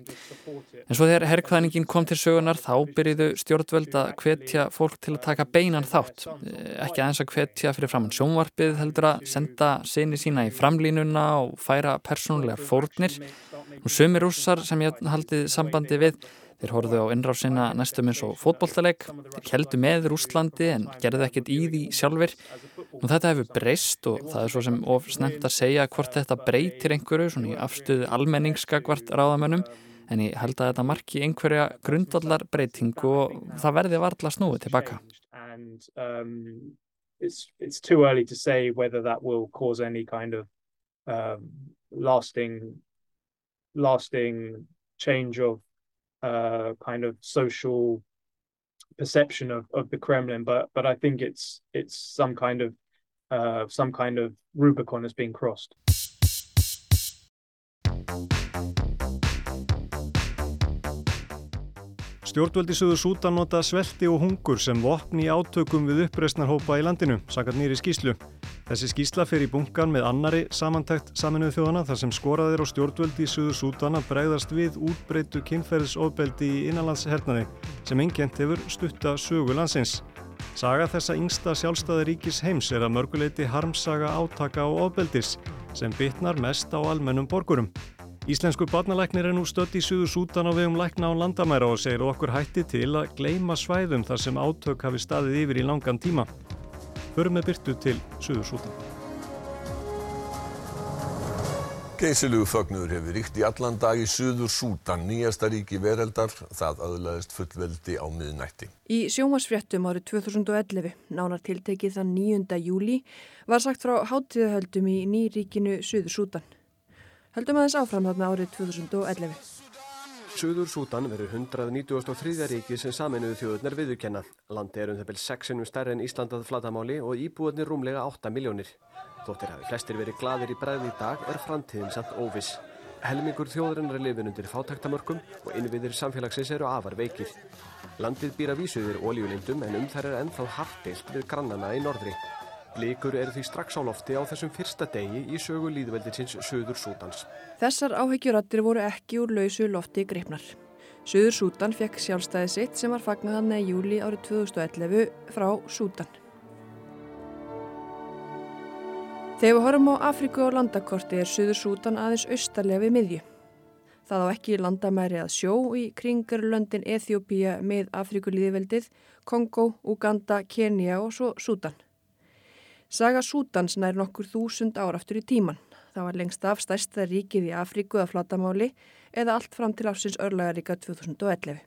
En 0.85 0.99
svo 0.99 1.09
þegar 1.09 1.27
herrkvæðningin 1.31 1.87
kom 1.89 2.07
til 2.09 2.19
sögunar 2.21 2.61
þá 2.61 2.75
byrjuðu 2.97 3.29
stjórnvöld 3.41 3.97
að 4.01 4.13
hvetja 4.21 4.67
fólk 4.75 4.99
til 5.01 5.17
að 5.17 5.23
taka 5.29 5.49
beinan 5.49 5.89
þátt. 5.89 6.27
Ekki 6.85 7.01
aðeins 7.01 7.23
að 7.25 7.33
hvetja 7.35 7.75
fyrir 7.77 7.93
framann 7.93 8.15
sjónvarpið 8.15 8.79
heldur 8.81 9.09
að 9.15 9.27
senda 9.33 9.71
sinni 9.89 10.21
sína 10.21 10.47
í 10.49 10.55
framlínuna 10.55 11.27
og 11.43 11.59
færa 11.63 11.97
persónulegar 12.05 12.61
fórnir. 12.61 13.21
Og 13.81 13.93
sömi 13.93 14.23
rússar 14.23 14.65
sem 14.65 14.85
ég 14.85 15.05
haldið 15.09 15.49
sambandi 15.53 16.01
við 16.01 16.21
Þeir 16.65 16.73
horfðu 16.73 16.97
á 17.05 17.13
innráfsina 17.13 17.65
næstum 17.77 18.09
eins 18.09 18.23
og 18.25 18.39
fótbolltaleg, 18.41 19.05
þeir 19.35 19.51
heldu 19.53 19.77
með 19.83 20.07
Rúslandi 20.09 20.71
en 20.73 20.87
gerðu 21.03 21.27
ekkert 21.27 21.51
í 21.53 21.59
því 21.69 21.81
sjálfur. 21.93 22.33
Og 23.03 23.05
þetta 23.05 23.33
hefur 23.35 23.51
breyst 23.53 24.09
og 24.09 24.23
það 24.31 24.39
er 24.41 24.55
svo 24.55 24.63
sem 24.65 24.79
of 24.95 25.11
snemt 25.13 25.45
að 25.45 25.53
segja 25.53 25.85
hvort 25.93 26.17
þetta 26.17 26.39
breytir 26.41 26.95
einhverju 26.97 27.35
svona 27.35 27.51
í 27.53 27.59
afstöðu 27.67 28.09
almenningsskakvart 28.17 29.13
ráðamönnum 29.13 29.67
en 30.09 30.23
ég 30.25 30.41
held 30.41 30.57
að 30.57 30.71
þetta 30.71 30.87
marki 30.89 31.21
einhverja 31.27 31.69
grundallar 31.85 32.47
breytingu 32.49 33.13
og 33.13 33.37
það 33.61 33.77
verði 33.83 34.01
varðla 34.07 34.33
snúið 34.33 34.65
tilbaka. 34.65 35.03
And, 35.37 35.85
um, 36.01 36.33
uh, 46.25 46.73
kind 46.85 47.05
of 47.05 47.17
social 47.21 48.03
perception 48.97 49.51
of, 49.51 49.67
of 49.75 49.91
the 49.91 49.99
Kremlin, 49.99 50.43
but 50.45 50.71
but 50.75 50.87
I 50.87 50.95
think 50.95 51.21
it's 51.21 51.61
it's 51.75 51.97
some 51.97 52.35
kind 52.35 52.63
of 52.63 52.75
uh, 53.31 53.67
some 53.69 53.93
kind 53.93 54.19
of 54.19 54.33
Rubicon 54.55 55.03
has 55.03 55.13
been 55.13 55.33
crossed. 55.33 55.75
Stjórnvöldi 62.35 62.75
Suður 62.75 62.97
Sútan 62.99 63.37
nota 63.39 63.61
svelti 63.63 64.09
og 64.11 64.17
hungur 64.19 64.59
sem 64.59 64.81
vopni 64.83 65.29
átökum 65.31 65.85
við 65.87 66.01
uppreysnarhópa 66.09 66.81
í 66.81 66.83
landinu, 66.83 67.21
sakat 67.31 67.55
nýri 67.55 67.77
skýslu. 67.79 68.17
Þessi 68.67 68.89
skýsla 68.91 69.23
fer 69.31 69.45
í 69.45 69.47
bunkan 69.53 69.93
með 69.95 70.09
annari 70.09 70.41
samantækt 70.51 71.13
saminuð 71.15 71.53
þjóðana 71.55 71.85
þar 71.87 72.01
sem 72.01 72.15
skoraðir 72.19 72.65
á 72.67 72.67
stjórnvöldi 72.67 73.29
Suður 73.31 73.55
Sútan 73.61 73.95
að 73.95 74.11
bregðast 74.11 74.51
við 74.51 74.81
útbreytu 74.83 75.45
kynferðisofbeldi 75.47 76.51
í 76.51 76.67
innanlandshernaði 76.73 77.47
sem 77.87 78.03
engjent 78.03 78.43
hefur 78.43 78.67
stutta 78.67 79.15
sögu 79.15 79.55
landsins. 79.55 80.01
Saga 80.59 80.91
þessa 80.91 81.15
yngsta 81.15 81.55
sjálfstæði 81.55 82.09
ríkis 82.11 82.43
heims 82.43 82.75
er 82.75 82.83
að 82.83 82.97
mörguleiti 82.97 83.47
harmsaga 83.47 84.11
átaka 84.11 84.67
og 84.67 84.89
ofbeldis 84.89 85.37
sem 85.71 85.95
bitnar 86.03 86.43
mest 86.43 86.75
á 86.75 86.83
almennum 86.83 87.31
borgurum. 87.31 87.71
Íslensku 88.25 88.65
barnalæknir 88.65 89.27
er 89.29 89.35
nú 89.37 89.43
stött 89.45 89.75
í 89.77 89.83
Suðu 89.85 90.07
Sútan 90.09 90.49
á 90.49 90.53
vegum 90.57 90.79
lækna 90.81 91.11
á 91.11 91.13
landamæra 91.13 91.67
og 91.69 91.77
segir 91.77 92.01
okkur 92.01 92.31
hætti 92.33 92.63
til 92.65 92.97
að 92.97 93.11
gleima 93.19 93.53
svæðum 93.53 94.01
þar 94.01 94.23
sem 94.23 94.39
átök 94.41 94.81
hafi 94.81 95.01
staðið 95.03 95.37
yfir 95.43 95.61
í 95.61 95.65
langan 95.69 96.01
tíma. 96.01 96.25
Förum 97.13 97.37
með 97.37 97.51
byrtu 97.51 97.75
til 97.85 97.99
Suðu 98.25 98.47
Sútan. 98.49 98.73
Geysilugu 102.01 102.49
fögnur 102.49 102.89
hefur 102.97 103.13
ríkt 103.13 103.37
í 103.37 103.45
allan 103.45 103.77
dag 103.77 104.01
í 104.01 104.09
Suður 104.09 104.49
Sútan, 104.49 105.05
nýjasta 105.05 105.53
ríki 105.53 105.77
veraldar, 105.85 106.33
það 106.33 106.81
aðlaðist 106.89 107.37
fullveldi 107.37 108.01
á 108.01 108.09
miðnætti. 108.09 108.73
Í 108.89 109.05
sjómasfréttum 109.13 109.85
árið 109.85 110.09
2011, 110.17 110.97
nánar 111.13 111.45
tiltekið 111.45 112.01
þann 112.01 112.17
9. 112.17 112.61
júli, 112.65 113.03
var 113.45 113.61
sagt 113.61 113.85
frá 113.85 114.01
hátíðahöldum 114.09 114.89
í 114.89 115.03
nýríkinu 115.13 115.83
Suður 115.85 116.17
Sútan. 116.17 116.53
Höldum 117.35 117.57
aðeins 117.59 117.75
áfram 117.75 118.05
þarna 118.07 118.27
árið 118.31 118.51
2011. 118.55 119.39
Suður 120.39 120.69
Sútan 120.71 121.09
verður 121.11 121.33
193. 121.35 122.47
ríki 122.53 122.77
sem 122.79 122.93
saminuðu 122.95 123.35
þjóðurnar 123.41 123.75
viðurkenna. 123.79 124.23
Landi 124.55 124.83
er 124.83 124.93
um 124.93 125.01
byrj 125.09 125.19
6 125.23 125.51
sinum 125.51 125.67
stærri 125.67 125.97
en 125.97 126.05
Íslandað 126.05 126.45
flatamáli 126.47 127.01
og 127.03 127.19
íbúðinir 127.19 127.67
rúmlega 127.67 128.05
8 128.07 128.31
miljónir. 128.31 128.71
Þóttir 129.27 129.51
hafi 129.51 129.67
flestir 129.67 129.99
verið 129.99 130.21
gladir 130.21 130.55
í 130.55 130.59
bræði 130.61 130.93
í 130.93 130.95
dag 131.01 131.27
er 131.33 131.41
framtíðin 131.43 131.91
samt 131.97 132.15
óviss. 132.23 132.53
Helmingur 133.03 133.51
þjóðurinnar 133.51 133.99
er 133.99 134.07
lifin 134.07 134.31
undir 134.31 134.51
fátæktamörkum 134.55 135.19
og 135.43 135.59
innviðir 135.59 135.99
samfélagsins 135.99 136.55
eru 136.55 136.71
afar 136.71 136.95
veikir. 136.95 137.35
Landið 137.99 138.39
býra 138.39 138.55
vísuðir 138.55 139.03
óljulindum 139.03 139.67
en 139.67 139.83
um 139.83 139.91
þær 139.91 140.13
er 140.13 140.21
ennþá 140.23 140.47
hartilt 140.61 141.11
við 141.11 141.27
grannana 141.35 141.75
í 141.75 141.83
norðri. 141.83 142.15
Blikur 142.75 143.15
eru 143.15 143.31
því 143.31 143.45
strax 143.47 143.79
á 143.79 143.83
lofti 143.87 144.17
á 144.19 144.23
þessum 144.27 144.51
fyrsta 144.51 144.89
degi 144.91 145.23
í 145.31 145.39
sögu 145.39 145.71
líðveldisins 145.71 146.35
Suður 146.43 146.79
Sútans. 146.79 147.23
Þessar 147.61 147.95
áhyggjurattir 148.03 148.65
voru 148.67 148.83
ekki 148.83 149.21
úr 149.23 149.35
lausu 149.37 149.69
lofti 149.71 150.03
greipnar. 150.11 150.43
Suður 151.07 151.37
Sútan 151.37 151.75
fekk 151.77 152.01
sjálfstæði 152.01 152.51
sitt 152.51 152.81
sem 152.81 152.91
var 152.91 153.03
fagnaðan 153.05 153.53
í 153.59 153.61
júli 153.69 154.01
árið 154.03 154.25
2011 154.31 155.13
frá 155.37 155.49
Sútan. 155.71 156.11
Þegar 159.39 159.55
við 159.59 159.63
horfum 159.67 159.93
á 159.95 159.97
Afriku 160.11 160.45
og 160.49 160.59
landakorti 160.59 161.23
er 161.23 161.31
Suður 161.31 161.61
Sútan 161.61 162.01
aðeins 162.01 162.27
austarlega 162.27 162.87
við 162.87 162.95
miðju. 162.99 163.23
Það 164.05 164.27
á 164.27 164.27
ekki 164.35 164.59
landamæri 164.61 165.23
að 165.23 165.33
sjó 165.33 165.55
í 165.79 165.87
kringarlöndin 165.97 166.85
Eþjópía 166.85 167.59
með 167.65 167.89
Afrikulíðveldið, 167.97 168.91
Kongo, 169.25 169.75
Uganda, 169.85 170.43
Kenya 170.45 170.99
og 171.01 171.15
svo 171.17 171.33
Sútan. 171.41 171.77
Saga 172.89 173.23
Sútans 173.23 173.77
nær 173.77 173.97
nokkur 173.99 174.27
þúsund 174.31 174.79
ára 174.79 175.01
aftur 175.01 175.19
í 175.19 175.25
tíman. 175.27 175.59
Það 175.95 176.07
var 176.09 176.19
lengst 176.19 176.45
af 176.45 176.63
stærsta 176.63 177.07
ríkið 177.07 177.51
í 177.51 177.55
Afríku 177.55 178.01
að 178.03 178.11
flatamáli 178.15 178.73
eða 179.13 179.37
allt 179.39 179.55
fram 179.55 179.75
til 179.75 179.87
ásins 179.91 180.19
örlagaríka 180.19 180.77
2011. 180.77 181.61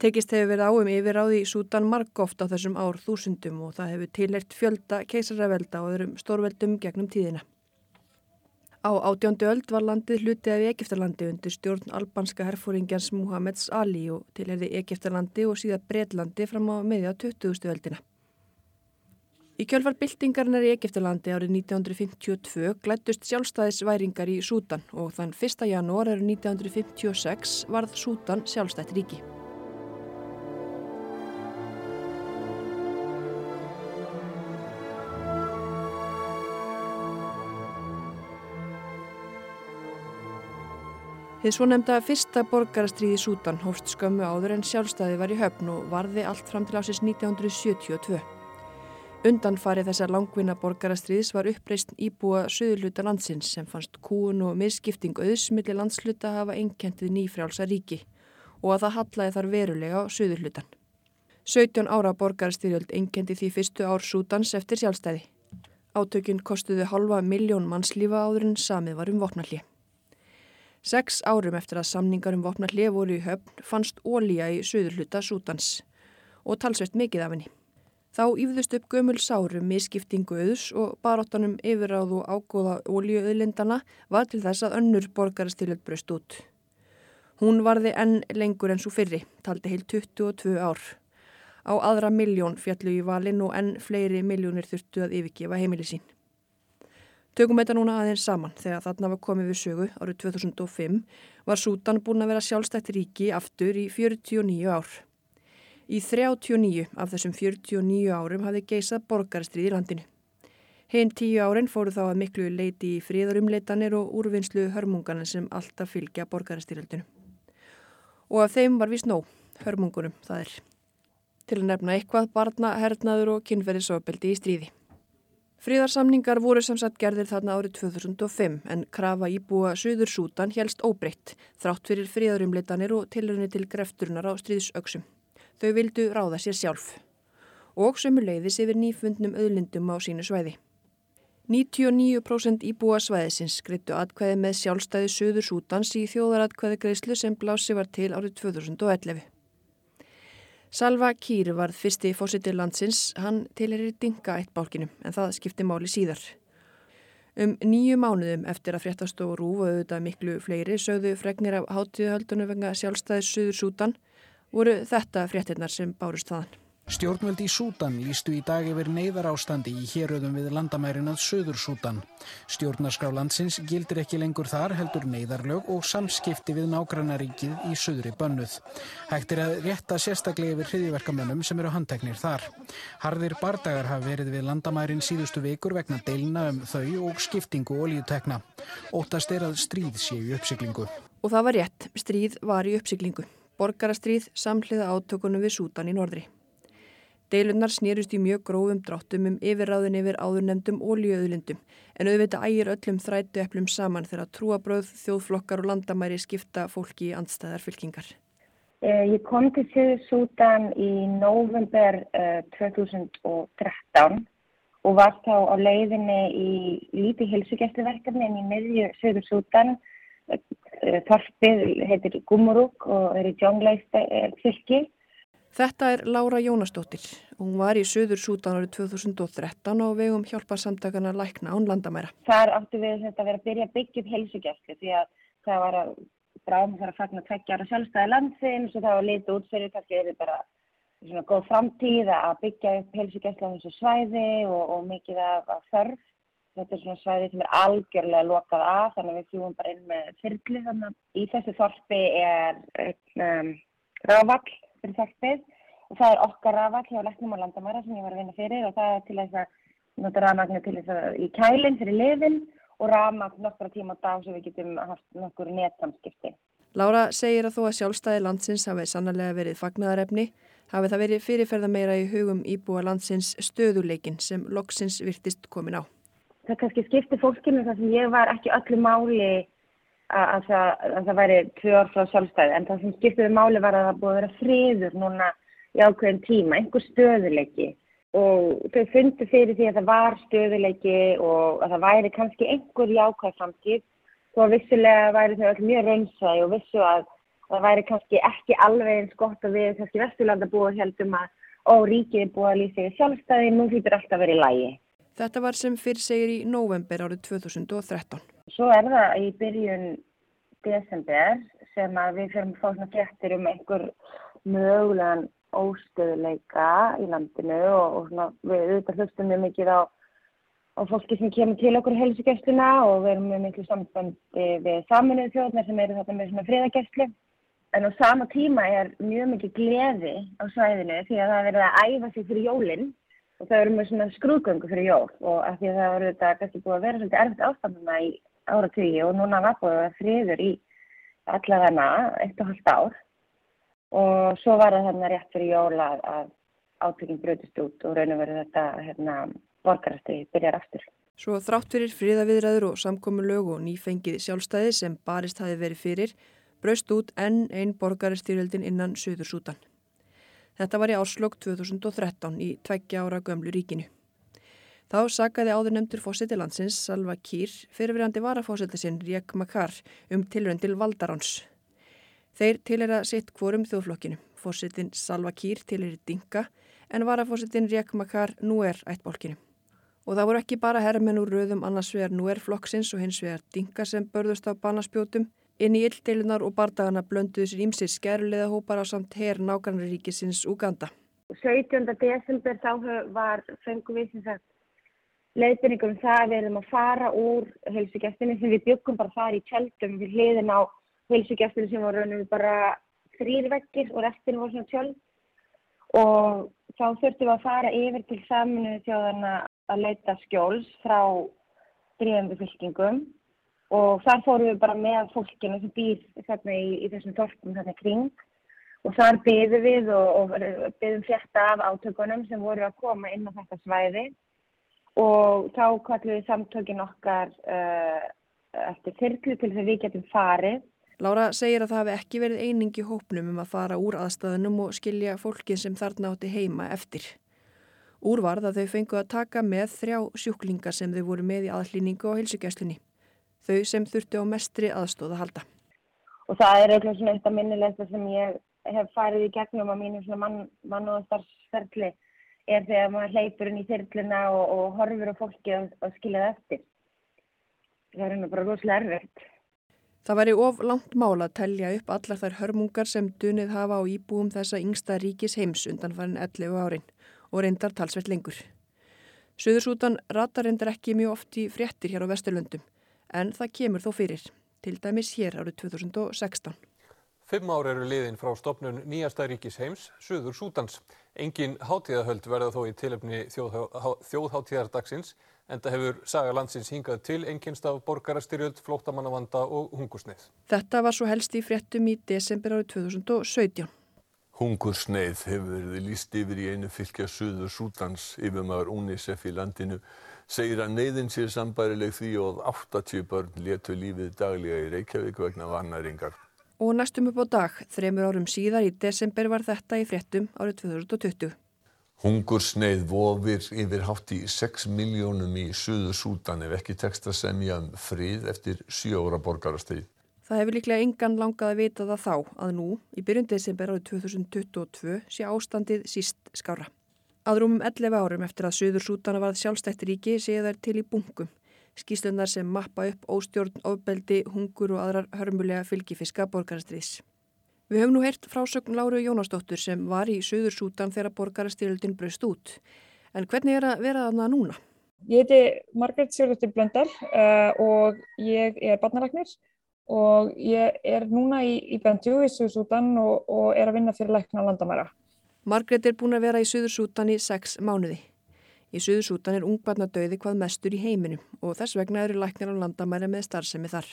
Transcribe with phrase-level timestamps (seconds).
[0.00, 4.12] Tekist hefur verið áum yfirráði í Sútan margóft á þessum ár þúsundum og það hefur
[4.16, 7.42] tilhert fjölda keisaravelda og öðrum stórveldum gegnum tíðina.
[8.80, 14.24] Á átjándu öld var landið hluti af Egiptalandi undir stjórn albanska herfóringjans Muhammeds Ali og
[14.32, 17.68] tilherði Egiptalandi og síðan Breitlandi fram á meðja 20.
[17.68, 18.00] öldina.
[19.60, 25.66] Í kjölfar byltingarnar í Egiptalandi árið 1952 glættust sjálfstæðisværingar í Sútan og þann 1.
[25.68, 29.20] janúar árið 1956 varð Sútan sjálfstætt ríki.
[41.44, 45.88] Þið svo nefnda fyrsta borgarastriði Sútan hófst skömmu áður en sjálfstæði var í höfn og
[45.92, 48.39] varði allt fram til ásins 1972.
[49.20, 55.74] Undanfarið þessar langvinna borgarastriðis var uppreist íbúa söðurluta landsins sem fannst kúun og misskipting auðsmilli
[55.76, 57.98] landsluta hafa einkentið nýfrjálsa ríki
[58.62, 60.64] og að það hallaði þar verulega á söðurlutan.
[61.44, 65.26] 17 ára borgarastyrjöld einkenti því fyrstu ár Sútans eftir sjálfstæði.
[65.92, 69.62] Átökinn kostuðu halva miljón mannslífa áður en samið var um vopnallið.
[70.80, 75.20] Seks árum eftir að samningar um vopna hlið voru í höfn fannst ólíja í söðurluta
[75.20, 75.82] Sútans
[76.40, 77.56] og talsvert mikið af henni.
[78.10, 83.76] Þá yfðust upp gömul sárum miskiptingu auðs og baróttanum yfiráð og ágóða ólíuauðlindana
[84.10, 86.40] var til þess að önnur borgarastiljöld bröst út.
[87.38, 90.80] Hún varði enn lengur enn svo fyrri, taldi heil 22 ár.
[91.62, 96.02] Á aðra miljón fjallu í valin og enn fleiri miljónir þurftu að yfirgefa heimili sín.
[97.38, 100.98] Tökum þetta núna aðeins saman þegar þarna var komið við sögu árið 2005
[101.46, 104.90] var Sútan búin að vera sjálfstætt ríki aftur í 49 ár.
[105.90, 110.04] Í 39 af þessum 49 árum hafði geisað borgarstrið í landinu.
[110.90, 115.90] Hinn tíu árin fóru þá að miklu leiti í fríðarumleitanir og úrvinnslu hörmunganin sem alltaf
[115.96, 117.02] fylgja borgarstyrjöldinu.
[118.30, 119.26] Og af þeim var vís nóg,
[119.66, 120.56] hörmungunum það er.
[121.50, 124.72] Til að nefna eitthvað barna, hernaður og kynferðisofbeldi í stríði.
[125.60, 131.34] Fríðarsamningar voru sem sagt gerðir þarna árið 2005 en krafa íbúa Suður Sútan helst óbreytt
[131.58, 135.02] þrátt fyrir fríðarumleitanir og tilrunni til grefturunar á stríðsöksum.
[135.60, 136.94] Þau vildu ráða sér sjálf
[137.76, 140.56] og sömu leiðis yfir nýfundnum öðlindum á sínu svæði.
[141.50, 147.90] 99% íbúa svæðisins greitu atkvæði með sjálfstæði Suður Sútans í þjóðaratkvæði greiðslu sem blási var
[147.90, 149.24] til árið 2011.
[150.70, 155.90] Salva Kýr var fyrsti fósittir landsins, hann tilherir dinga eitt bálkinu en það skipti máli
[155.90, 156.22] síðar.
[157.34, 161.66] Um nýju mánuðum eftir að fréttast og rúf og auðvitað miklu fleiri sögðu fregnir af
[161.74, 163.96] hátíðahöldunum venga sjálfstæðis Suður Sútan
[164.52, 166.60] voru þetta fréttinnar sem bárust þaðan.
[166.90, 172.00] Stjórnvöld í Sútan lístu í dag yfir neyðar ástandi í héröðum við landamærinað Suður Sútan.
[172.50, 178.58] Stjórnarskrá landsins gildir ekki lengur þar heldur neyðarlög og samskipti við nágrannaríkið í Suðri bönnuð.
[179.12, 182.50] Hægt er að rétta sérstaklega yfir hriðiverkamönnum sem eru handteknir þar.
[183.06, 187.92] Harðir bardagar hafa verið við landamærin síðustu vikur vegna deilna um þau og skiptingu og
[187.94, 188.42] líutekna.
[188.90, 190.90] Óttast er að stríð séu í uppsiklingu.
[191.22, 193.30] Og það var rétt, stríð var í uppsiklingu.
[193.60, 196.22] Borgarastríð samhliða átökunum við Sútan í norðri.
[197.30, 201.60] Deilunnar snýrust í mjög grófum dráttum um yfirráðin yfir áðurnemdum ólíuauðlindum
[202.00, 207.14] en auðvitað ægir öllum þrætu eplum saman þegar trúabröð, þjóðflokkar og landamæri skipta fólki í
[207.20, 208.08] andstæðar fylkingar.
[208.80, 214.24] Eh, ég kom til Suður Sútan í november uh, eh, 2013
[214.88, 216.50] og var þá á leiðinni í
[216.96, 219.76] lítið hilsugjæstuverkefni en í miðju Suður Sútan.
[220.80, 224.00] Eh, þorpið heitir Gumurúk og er í Djóngleist
[224.40, 224.86] fylki
[225.50, 227.02] Þetta er Laura Jónastóttir.
[227.40, 232.12] Hún var í Suður Sútan árið 2013 á vegum hjálparsamtakana Lækna án landamæra.
[232.28, 235.08] Þar áttu við þetta að vera að byrja að byggja upp helsugjæslu því að
[235.48, 235.90] það var að
[236.46, 240.06] bráðum þar að fagna tveggja ára sjálfstæði landsins og það var litið útferðið kannski er
[240.10, 240.38] þetta bara
[241.00, 246.06] svona góð framtíð að byggja upp helsugjæslu á þessu svæði og, og mikið af þörf.
[246.60, 249.86] Þetta er svona svæði sem er algjörlega lokað af þannig að við fljúum bara inn
[249.88, 252.58] með fyrli þannig að í þessu þorpi er
[253.24, 253.48] um,
[254.10, 254.42] ráfall
[254.82, 255.40] fyrir þorpið
[255.90, 258.66] og það er okkar rafall hjá Læknum og Landamæra sem ég var að vinna fyrir
[258.68, 259.56] og það er til þess að
[260.04, 262.38] nota rafmagnu til þess að í kælinn fyrir liðin
[262.80, 266.34] og rafmagn nokkra tíma á dag sem við getum haft nokkur netsamskipti.
[266.78, 270.28] Lára segir að þó að sjálfstæði landsins hafi sannlega verið fagnæðarefni
[270.70, 275.82] hafi það verið fyrirferða meira í hugum íbúa landsins stöðuleikin sem loksins virtist komin á.
[276.48, 279.32] Það kannski skipti fólkinu þar sem ég var ekki öllu máli
[280.10, 282.54] að það, að það væri tvö ár frá sjálfstæði.
[282.56, 285.28] En það sem skiptiði máli var að það búið að vera friður núna
[285.76, 287.68] í ákveðin tíma, einhver stöðuleiki
[288.18, 292.94] og þau fundi fyrir því að það var stöðuleiki og að það væri kannski einhver
[292.96, 293.82] jákvæð framtíð.
[294.34, 297.06] Þó að vissulega væri þau allir mjög reynsæði og vissu að,
[297.50, 301.30] það væri kannski ekki alveg eins gott að við kannski vesturlandabúar heldum að
[301.66, 304.70] ó, ríkið er búið að lýsa í sjálfstæði, nú hlýtur alltaf í lægi.
[305.18, 308.20] Þetta var sem fyrr segir í november árið 2013.
[308.54, 309.86] Svo er það í byrjun
[310.66, 311.40] desember
[311.74, 313.86] sem við fyrir að fá svona fréttir um einhver
[314.44, 316.66] mögulegan óstöðuleika
[317.02, 319.80] í landinu og, og svona, við auðvitað hlustum mjög mikið á,
[320.78, 325.34] á fólki sem kemur til okkur helsugjastluna og við erum mjög miklu sambandi við saminuðu
[325.34, 327.08] þjóðnar sem eru þetta með svona friðagjastlu.
[327.70, 331.82] En á sama tíma er mjög mikið gleði á svæðinu því að það verður að
[331.86, 332.88] æfa sig fyrir jólinn
[333.40, 336.32] og það eru með svona skrúðgöngu fyrir jól og af því að það voru þetta
[336.40, 338.10] kannski búið að vera svolítið erfitt ástanduna í
[338.50, 340.50] áratögi og núna var búið að friður í
[341.30, 341.86] allavegna
[342.24, 342.98] eitt og halvt ár
[344.00, 346.28] og svo var það þarna rétt fyrir jól að, að
[346.80, 349.16] átökinn brutist út og raun og verið þetta hérna,
[349.66, 350.84] borgarasti byrjar aftur.
[351.20, 356.14] Svo þrátt fyrir fríðaviðræður og samkommulög og nýfengið sjálfstæði sem barist hafi verið fyrir,
[356.64, 359.60] braust út enn einn borgarastyrjöldin innan Suður Sútan.
[360.60, 363.86] Þetta var í árslokk 2013 í tveggja ára gömlu ríkinu.
[364.92, 369.72] Þá sagaði áður nefndur fósiti landsins Salva Kýr fyrirverandi varafósiti sinn Rík Makar
[370.12, 371.46] um tilrönd til Valdaráns.
[372.36, 374.18] Þeir tilera sitt kvorum þjóðflokkinu.
[374.36, 376.44] Fósitin Salva Kýr tileri Dinka
[376.90, 379.38] en varafósitin Rík Makar nú er ættbólkinu.
[380.04, 383.22] Og það voru ekki bara herrmenn úr röðum annars vegar nú er flokksins og hins
[383.24, 385.30] vegar Dinka sem börðust á banaspjótum.
[385.60, 390.88] Inn í illdeilunar og bardagana blönduðu sér ímsir skærulega hópar á samt her nákvæmriríkisins Uganda.
[391.42, 391.84] 17.
[392.00, 392.70] desember þá
[393.12, 394.46] var fengum við sem sagt
[395.36, 399.42] leiðbyrningum það að við erum að fara úr helsugjastinni sem við byggum bara þar í
[399.52, 400.60] tjöldum við hliðin á
[401.12, 402.56] helsugjastinni sem var raunum bara
[403.20, 404.96] þrýrveggir og restin voru svona tjöld
[406.00, 409.36] og þá þurftum við að fara yfir til saminu þjóðana
[409.70, 411.00] að leita skjóls frá
[412.00, 413.04] drifjandi fylkingum
[413.70, 417.74] og þar fórum við bara með fólkinu sem býr þarna í, í þessum torkum þarna
[417.78, 418.24] kring
[418.86, 423.28] og þar byðum við og, og byðum fjarta af átökunum sem voru að koma inn
[423.28, 424.06] á þetta svæði
[424.98, 428.02] og þá kallum við samtökin okkar uh,
[428.72, 430.60] eftir þyrklu til þess að við getum farið.
[431.00, 434.74] Lára segir að það hefði ekki verið einingi hópnum um að fara úr aðstæðunum og
[434.76, 437.06] skilja fólkin sem þarna átti heima eftir.
[438.00, 442.12] Úrvarð að þau fengu að taka með þrjá sjúklingar sem þau voru með í aðlýningu
[442.12, 442.80] á heilsugjastlunni.
[443.46, 445.46] Þau sem þurfti á mestri aðstóða halda.
[446.30, 448.38] Og það er eitthvað svona eitt af minnilegsta sem ég
[448.70, 451.90] hef farið í gegnum á mínu mann, mann og starfsferðli
[452.50, 456.22] er þegar maður hleypur inn í þyrluna og, og horfur á fólki og, og skilja
[456.22, 456.62] það eftir.
[457.94, 459.26] Það er hérna bara rosalega erfitt.
[460.06, 463.82] Það væri of langt mála að telja upp allar þær hörmungar sem dunið hafa á
[463.84, 466.86] íbúum þessa yngsta ríkis heims undan farin 11 árin
[467.30, 468.38] og reyndar talsveit lengur.
[469.40, 472.64] Suðursútan ratar reyndar ekki mjög oft í fréttir hér á Vesturlöndum
[473.14, 474.26] en það kemur þó fyrir,
[474.64, 476.54] til dæmis hér árið 2016.
[477.30, 480.80] Fimm ár eru liðin frá stopnun nýjasta ríkis heims, Suður Sútans.
[481.14, 485.14] Engin hátíðahöld verða þó í tilöfni þjóðháttíðardagsins
[485.46, 490.26] en það hefur saga landsins hingað til einkynst af borgarastyrjöld, flóttamannavanda og hungusneið.
[490.50, 493.70] Þetta var svo helst í fréttum í desember árið 2017.
[494.40, 499.78] Hungursneið hefur verið líst yfir í einu fylgja Suður Sútans yfirmaður UNICEF í landinu
[500.30, 505.50] segir að neyðin sé sambærileg því og 80 börn letu lífið daglega í Reykjavík vegna
[505.50, 506.14] vannæringar.
[506.60, 510.66] Og næstum upp á dag, þremur árum síðar í desember var þetta í fréttum árið
[510.66, 511.32] 2020.
[512.00, 517.58] Hungursneið vofir yfir hátt í 6 miljónum í Suður Sútan ef ekki tekst að semja
[517.60, 519.84] um frið eftir sjóra borgarasteyð.
[520.30, 522.14] Það hefur líklega engan langað að vita það þá
[522.46, 526.70] að nú, í byrjun desember árið 2022, sé ástandið síst skára.
[527.28, 531.28] Aðrúmum 11 árum eftir að Suður Sútana varð sjálfstætt ríki sé þær til í bunkum.
[531.76, 537.02] Skýslunar sem mappa upp óstjórn, ofbeldi, hungur og aðrar hörmulega fylgifiska borgarastriðs.
[537.68, 542.24] Við höfum nú heyrt frásögn Láru Jónasdóttur sem var í Suður Sútan þegar borgarastyrjöldin braust
[542.24, 542.54] út.
[543.12, 544.56] En hvernig er að vera þarna núna?
[545.12, 549.28] Ég heiti Margret Sjörðurtur Blöndal uh, og ég er barnalagnir
[549.92, 553.94] og ég er núna í, í Bentjú í Suður Sútan og, og er að vinna
[553.96, 554.88] fyrir lækna landamæra.
[555.48, 557.96] Margret er búin að vera í Suður Sútan í sex mánuði.
[558.76, 562.60] Í Suður Sútan er ungbarnadauði hvað mestur í heiminum og þess vegna eru læknir á
[562.60, 563.88] landamæri með starfsemi þar.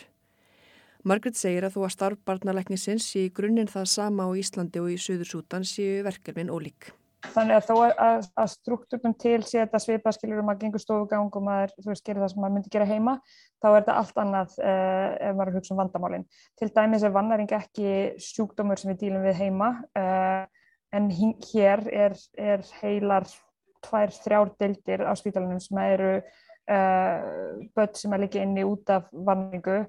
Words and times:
Margret 1.07 1.39
segir 1.39 1.63
að 1.63 1.77
þó 1.77 1.85
að 1.87 1.93
starf 1.93 2.19
barnalæknisins 2.27 3.07
sé 3.07 3.29
í 3.29 3.31
grunninn 3.31 3.71
það 3.71 3.87
sama 3.93 4.27
á 4.27 4.29
Íslandi 4.35 4.81
og 4.83 4.91
í 4.91 4.97
Suður 4.99 5.31
Sútan 5.31 5.63
séu 5.63 6.01
verkefnin 6.03 6.51
ólík. 6.51 6.91
Þannig 7.31 7.57
að 7.61 7.65
þó 7.69 7.75
að, 7.85 8.27
að 8.43 8.51
struktúrnum 8.51 9.15
til 9.19 9.39
sé 9.47 9.61
þetta 9.63 9.81
svipa 9.81 10.13
skilur 10.13 10.43
um 10.43 10.51
að 10.51 10.59
gengur 10.65 10.83
stofugang 10.83 11.31
og 11.31 11.47
maður, 11.47 11.73
þú 11.79 11.89
veist, 11.93 12.03
gerir 12.05 12.21
það 12.25 12.33
sem 12.33 12.43
maður 12.43 12.55
myndi 12.57 12.73
gera 12.75 12.87
heima, 12.91 13.15
þá 13.63 13.67
er 13.69 13.79
þetta 13.79 13.97
allt 14.01 14.21
annað 14.23 14.59
uh, 14.59 15.07
ef 15.29 15.39
maður 15.39 15.57
hugsa 15.57 15.73
um 15.73 15.81
vandamálinn. 15.81 16.27
Til 16.59 16.69
dæmis 16.75 17.07
er 17.07 17.15
vannæring 17.15 17.55
ekki 17.57 17.95
sjúkdómur 18.21 18.79
sem 18.79 18.91
við 18.93 19.01
dílum 19.05 19.25
við 19.25 19.41
heima, 19.41 19.71
uh, 19.97 20.45
en 20.95 21.09
hér 21.11 21.83
er, 21.91 22.15
er 22.37 22.63
heilar 22.81 23.27
tvær, 23.85 24.11
þrjár 24.23 24.51
deildir 24.59 25.03
á 25.05 25.11
spítalunum 25.17 25.59
sem 25.61 25.79
eru 25.83 26.11
uh, 26.17 27.67
börn 27.75 27.95
sem 27.97 28.13
er 28.13 28.23
líka 28.23 28.41
inni 28.43 28.65
út 28.67 28.89
af 28.93 29.07
vanningu. 29.11 29.85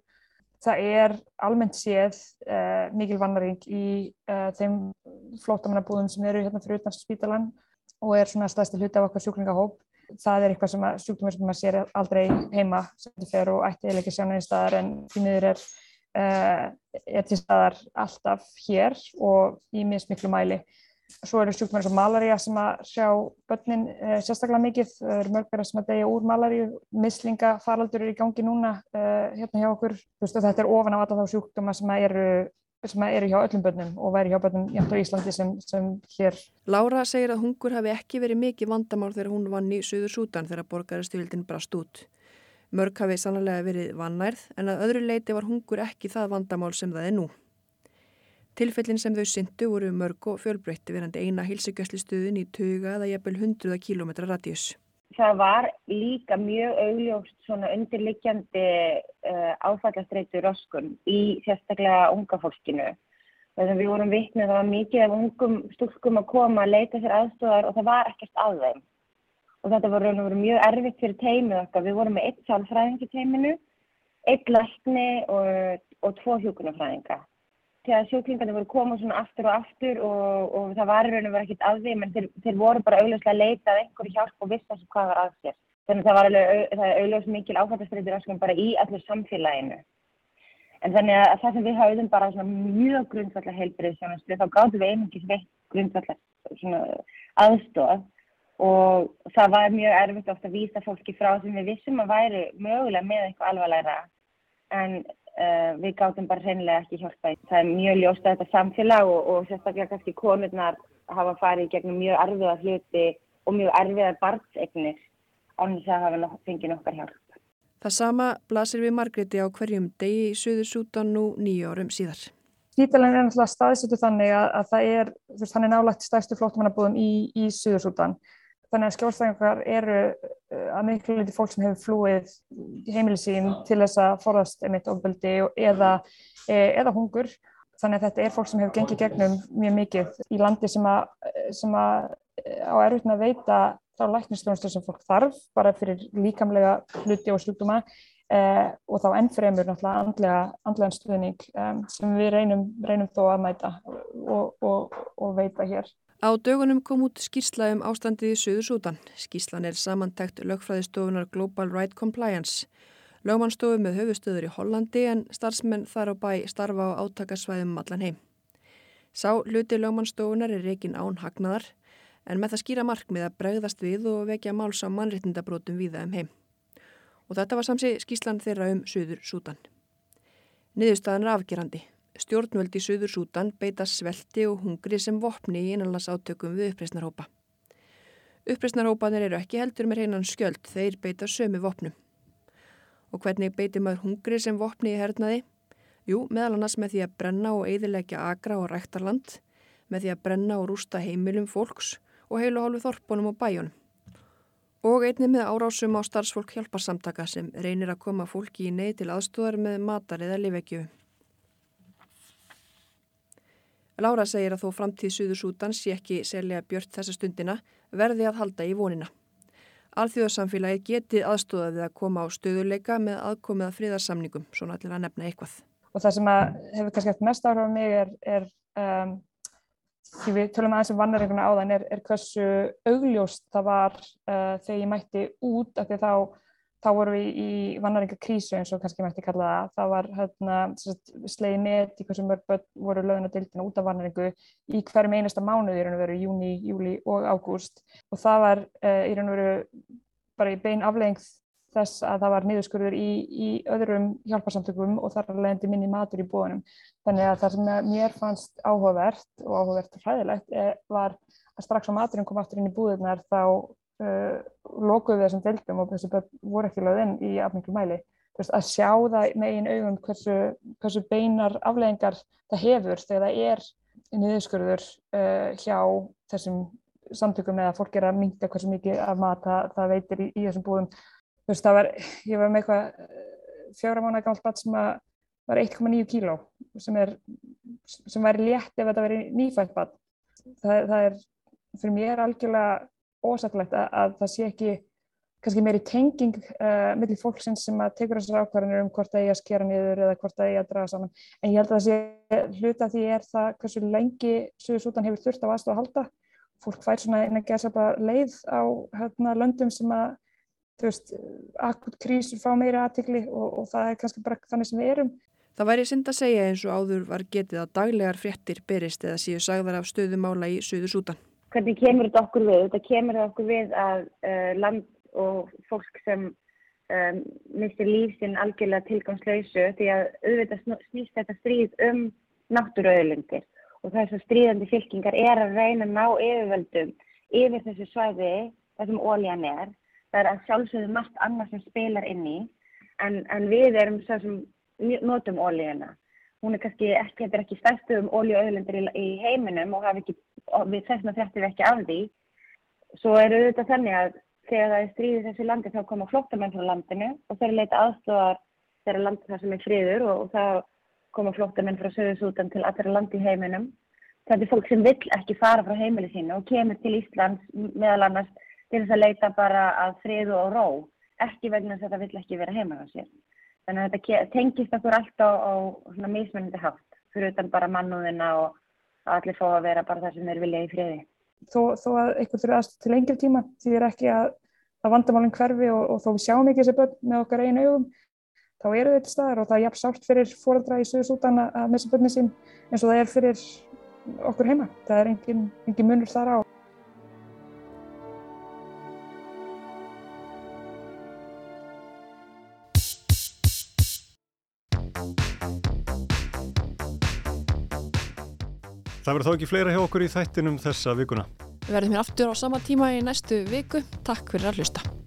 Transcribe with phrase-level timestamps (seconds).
[0.58, 1.12] það er
[1.46, 2.16] almennt séð
[2.50, 4.88] uh, mikil vannaring í uh, þeim
[5.44, 7.52] flótamannabúðum sem eru hérna fyrir utan spítalan
[8.02, 9.78] og er svona stæðstu hluti af okkar sjúklingahóp.
[10.18, 13.64] Það er eitthvað sem að sjúkdómur sem maður sér aldrei heima sem þetta fer og
[13.66, 15.64] ætti eða ekki sjá neina staðar en því miður er,
[16.16, 20.62] er til staðar alltaf hér og í mist miklu mæli.
[21.08, 23.06] Svo eru sjúkdómar eins og malaria sem að sjá
[23.48, 24.90] börnin uh, sérstaklega mikið.
[25.00, 26.66] Það eru mörgverðar sem að deyja úr malaríu.
[27.04, 29.96] Mislinga faraldur eru í gangi núna uh, hérna hjá okkur.
[30.20, 32.26] Veist, þetta er ofan af alla þá sjúkdóma sem eru,
[32.92, 35.88] sem eru hjá öllum börnum og væri hjá börnum jæmt á Íslandi sem, sem
[36.18, 36.38] hér.
[36.68, 40.46] Lára segir að hungur hafi ekki verið mikið vandamál þegar hún vann í Suður Sútan
[40.46, 42.04] þegar borgarastjóðildin brast út.
[42.68, 46.92] Mörg hafi sannlega verið vannærð en að öðru leiti var hungur ekki það vandamál sem
[46.92, 47.30] það er nú.
[48.58, 53.36] Tilfellin sem þau syndu voru mörg og fjölbreytti verandi eina hilsugjastlistuðin í tuga eða jæfnvel
[53.38, 54.72] hundruða kílometra radíus.
[55.14, 58.64] Það var líka mjög augljóst svona undirliggjandi
[59.30, 62.88] uh, áfallastreitu roskun í sérstaklega unga fólkinu.
[63.58, 67.16] Þegar við vorum vittnið það var mikið af ungum stúlkum að koma að leita sér
[67.20, 68.84] aðstofar og það var ekkert að þeim.
[69.62, 71.86] Og þetta og veru mjög erfitt fyrir teimið okkar.
[71.86, 73.56] Við vorum með eitt sálfræðing í teiminu,
[74.26, 77.22] eitt lækni og, og tvo hjókunarfræðinga
[77.86, 81.34] þegar sjúklingarnir voru komað svona aftur og aftur og, og það var í raun og
[81.36, 84.44] verið ekkert að því menn þeir, þeir voru bara augljóslega að leita að einhverju hjálp
[84.46, 85.56] og vissi þessu hvað var að sér.
[85.88, 89.78] Þannig að það var alveg, augljóslega mikil áfættastreitur áskan bara í allir samfélaginu.
[90.86, 94.82] En þannig að það sem við hafðum bara svona mjög grundvallar heilbrið sjónaslu þá gáttum
[94.82, 96.20] við einungis veitt grundvallar
[96.60, 96.82] svona
[97.42, 98.04] aðstof
[98.58, 102.44] og það var mjög erfitt ofta að vísa fólki frá sem við vissum að væri
[102.58, 103.98] mögulega með eitthvað alvarlegra
[104.74, 104.96] en
[105.82, 107.34] við gáttum bara reynilega ekki hjálpa.
[107.50, 110.78] Það er mjög ljóst að þetta samfélag og, og sérstaklega kannski konurnar
[111.08, 113.06] hafa farið gegnum mjög erfiða hluti
[113.46, 114.98] og mjög erfiðar barnsegnir
[115.58, 117.38] án þess að hafa fengið nokkar hjálp.
[117.78, 122.18] Það sama blasir við Margreti á hverjum degi í Suður Sútan nú nýju árum síðar.
[122.74, 125.12] Spítalinn er náttúrulega staðsettu þannig að, að það er,
[125.42, 128.16] þannig nálægt stærstu flóttamannabúðum í, í Suður Sútan.
[128.68, 132.32] Þannig að skjólstæðingar eru uh, að miklu liti fólk sem hefur flúið
[132.88, 135.94] heimilisín til þess að forðast einmitt ofbeldi eða,
[136.48, 137.30] e, eða hungur.
[137.78, 141.04] Þannig að þetta er fólk sem hefur gengið gegnum mjög mikið í landi sem að,
[141.54, 142.08] sem að
[142.66, 143.58] á með að veita
[143.98, 147.80] þá læknistjónustur sem fólk þarf bara fyrir líkamlega hluti og sjúkduma
[148.30, 153.42] eh, og þá ennfremur náttúrulega andlega, andlegan stuðning um, sem við reynum, reynum þó að
[153.46, 155.90] mæta og, og, og veita hér.
[156.18, 158.96] Á dögunum kom út skýrsla um ástandið í Suður Sútan.
[159.14, 162.66] Skýrslan er samantækt lögfræðistofunar Global Right Compliance.
[163.22, 168.02] Lögmannstofu með höfustöður í Hollandi en starfsmenn þar á bæ starfa á átakasvæðum um allan
[168.02, 168.16] heim.
[169.14, 171.68] Sá hluti lögmannstofunar er reygin án hagnaðar
[172.26, 176.16] en með það skýra markmið að bregðast við og vekja máls á mannréttindabrótum viða um
[176.18, 176.32] heim.
[177.30, 179.62] Og þetta var samsi skýrslan þeirra um Suður Sútan.
[180.74, 181.84] Niðurstaðan er afgerandi.
[182.18, 187.28] Stjórnvöldi í Suður Sútan beita svelti og hungri sem vopni í innanlands átökum við uppreysnarhópa.
[188.48, 191.94] Uppreysnarhópanir eru ekki heldur með hreinan skjöld, þeir beita sömu vopnum.
[193.14, 195.44] Og hvernig beiti maður hungri sem vopni í hernaði?
[196.10, 199.38] Jú, meðal annars með því að brenna og eiðilegja agra og ræktarland,
[199.86, 201.98] með því að brenna og rústa heimilum fólks
[202.28, 203.74] og heilu hálfu þorpunum og bæjunum.
[204.88, 209.10] Og einnig með árásum á starfsfólk hjálparsamtaka sem reynir að koma fólki í ney til
[209.14, 210.88] aðstóðar með matar eða livegjöfu.
[213.98, 217.56] Lára segir að þó framtíð Suður Sútan sé ekki selja björt þessa stundina
[217.90, 219.08] verði að halda í vonina.
[219.98, 225.02] Alþjóðarsamfélagi geti aðstóða við að koma á stöðuleika með aðkomið að friðarsamningum, svona allir að
[225.02, 225.56] nefna eitthvað.
[225.90, 228.46] Og það sem hefur kannski eftir mest áhrif á mig er, er
[228.78, 229.16] um,
[230.22, 232.46] því við tölum aðeins um vannaringuna áðan, er, er hversu
[232.86, 236.12] augljóst það var uh, þegar ég mætti út af því þá
[236.84, 237.48] þá vorum við í
[237.82, 239.70] vannaringakrísu eins og kannski mætti kalla það.
[239.78, 240.58] Það var hérna,
[241.34, 242.54] slegið með í hversu mörg
[242.88, 246.20] voru lögðin á dildina út af vannaringu í hverjum einasta mánuði í raun og veru,
[246.22, 247.82] júni, júli og ágúst.
[248.12, 249.52] Og það var uh, í raun og veru
[250.38, 251.18] bara í bein aflegging
[251.74, 256.28] þess að það var niðurskurður í, í öðrum hjálparsamtökum og þar leðandi minni matur í
[256.28, 256.62] bóðunum.
[257.06, 261.18] Þannig að það sem mér fannst áhugavert og áhugavert og hræðilegt eh, var
[261.58, 263.42] að strax á maturinn kom aftur inn í búðunar þá
[264.04, 264.38] uh,
[264.90, 266.10] lokuðu þessum deildum og þessu
[266.42, 268.00] voru ekki lögðinn í afmenglu mæli.
[268.38, 270.36] Veist, að sjá það með einn augum hversu,
[270.78, 272.18] hversu beinar afleggingar
[272.48, 273.64] það hefur þegar það er
[274.18, 274.84] niðurskurður
[275.18, 275.78] uh, hjá
[276.30, 276.62] þessum
[277.18, 280.46] samtökum eða fólk er að minga hversu mikið af mat það, það veitir í, í
[280.46, 280.88] þessum búðum.
[281.48, 281.88] Veist, var,
[282.28, 283.14] ég var með eitthvað
[283.78, 284.74] fjóra mánu gamalt bat sem
[285.48, 286.36] var 1,9 kíló
[286.76, 287.14] sem, er,
[287.86, 289.94] sem væri létt ef þetta veri nýfætt bat.
[290.60, 291.18] Það, það er
[291.78, 292.76] fyrir mér algjörlega
[293.24, 294.76] ósættilegt að, að það sé ekki
[295.44, 299.34] kannski meiri tenging uh, millir fólksins sem að tekur þessar ákvarðanir um hvort það eigi
[299.34, 301.12] að skera niður eða hvort það eigi að draga saman.
[301.42, 304.32] En ég held að það sé hluta því er það hversu lengi
[304.64, 306.04] Suðursútan hefur þurft á aðstofa að halda.
[306.64, 308.60] Fólk fær svona eina gerðsapa leið á
[308.98, 310.16] hérna, löndum sem að
[310.82, 311.14] veist,
[311.62, 315.14] akut krísur fá meira aðtikli og, og það er kannski bara þannig sem við erum.
[315.58, 319.22] Það væri synd að segja eins og áður var getið að daglegar fréttir byrjist eða
[319.22, 321.18] séu sagðar af stöðumála í Suðursútan.
[321.54, 322.62] Hvernig kemur þetta okkur við?
[322.66, 324.84] Þetta kemur okkur við að uh, land
[325.16, 327.20] og fólk sem um,
[327.56, 332.02] mistir lífsinn algjörlega tilgangslausu því að auðvitað snýst þetta stríð um
[332.52, 333.46] náttúruauðlindir
[333.84, 336.94] og þessar stríðandi fylkingar er að reyna að ná yfirvöldum
[337.40, 338.32] yfir þessu svæði
[338.78, 339.72] þessum óljan er.
[340.12, 342.38] Það er að sjálfsögðu margt annað sem spilar inn í
[343.04, 344.38] en, en við erum svo sem
[345.04, 345.92] notum óljuna.
[346.42, 350.14] Hún er kannski ekki, þetta er ekki stærstu um óljuauðlindir í, í heiminum og, ekki,
[350.56, 352.00] og við að þetta er ekki af því.
[353.02, 354.16] Svo er auðvitað þannig að
[354.48, 358.38] þegar það er stríðið þessu landi þá koma flóttamenn frá landinu og þeir leita aðstofar
[358.86, 360.44] þeirra landi þar sem er friður og, og þá
[361.18, 363.70] koma flóttamenn frá Suðursútan til allra landi heiminum.
[364.28, 368.08] Þetta er fólk sem vill ekki fara frá heimili sínu og kemur til Íslands meðal
[368.08, 368.30] annars
[368.68, 370.66] til þess að leita bara að friðu og ró,
[371.24, 373.08] ekki vegna þess að þetta vill ekki vera heima á sér.
[373.68, 375.52] Þannig að þetta tengist okkur alltaf á
[375.94, 378.57] svona mismunandi hátt, fyrir utan bara mannúðina og
[379.08, 380.98] að allir fá að vera bara það sem þeir vilja í friði
[381.52, 384.28] þó, þó að eitthvað þurfa aðstöð til lengri tíma því er ekki að,
[384.84, 387.88] að vandamálinn hverfi og, og þó við sjáum ekki þessi börn með okkar einu augum
[388.58, 391.90] þá eru þetta staðar og það er jafn sátt fyrir fóraldra í Suðursútan að missa
[391.92, 392.30] börnin sín
[392.72, 393.42] eins og það er fyrir
[394.30, 394.68] okkur heima.
[394.88, 396.47] Það er engin, engin munur þar á.
[409.08, 411.22] Það verður þá ekki fleira hjá okkur í þættinum þessa vikuna.
[411.64, 413.80] Við verðum hér aftur á sama tíma í næstu viku.
[414.04, 414.97] Takk fyrir að hlusta.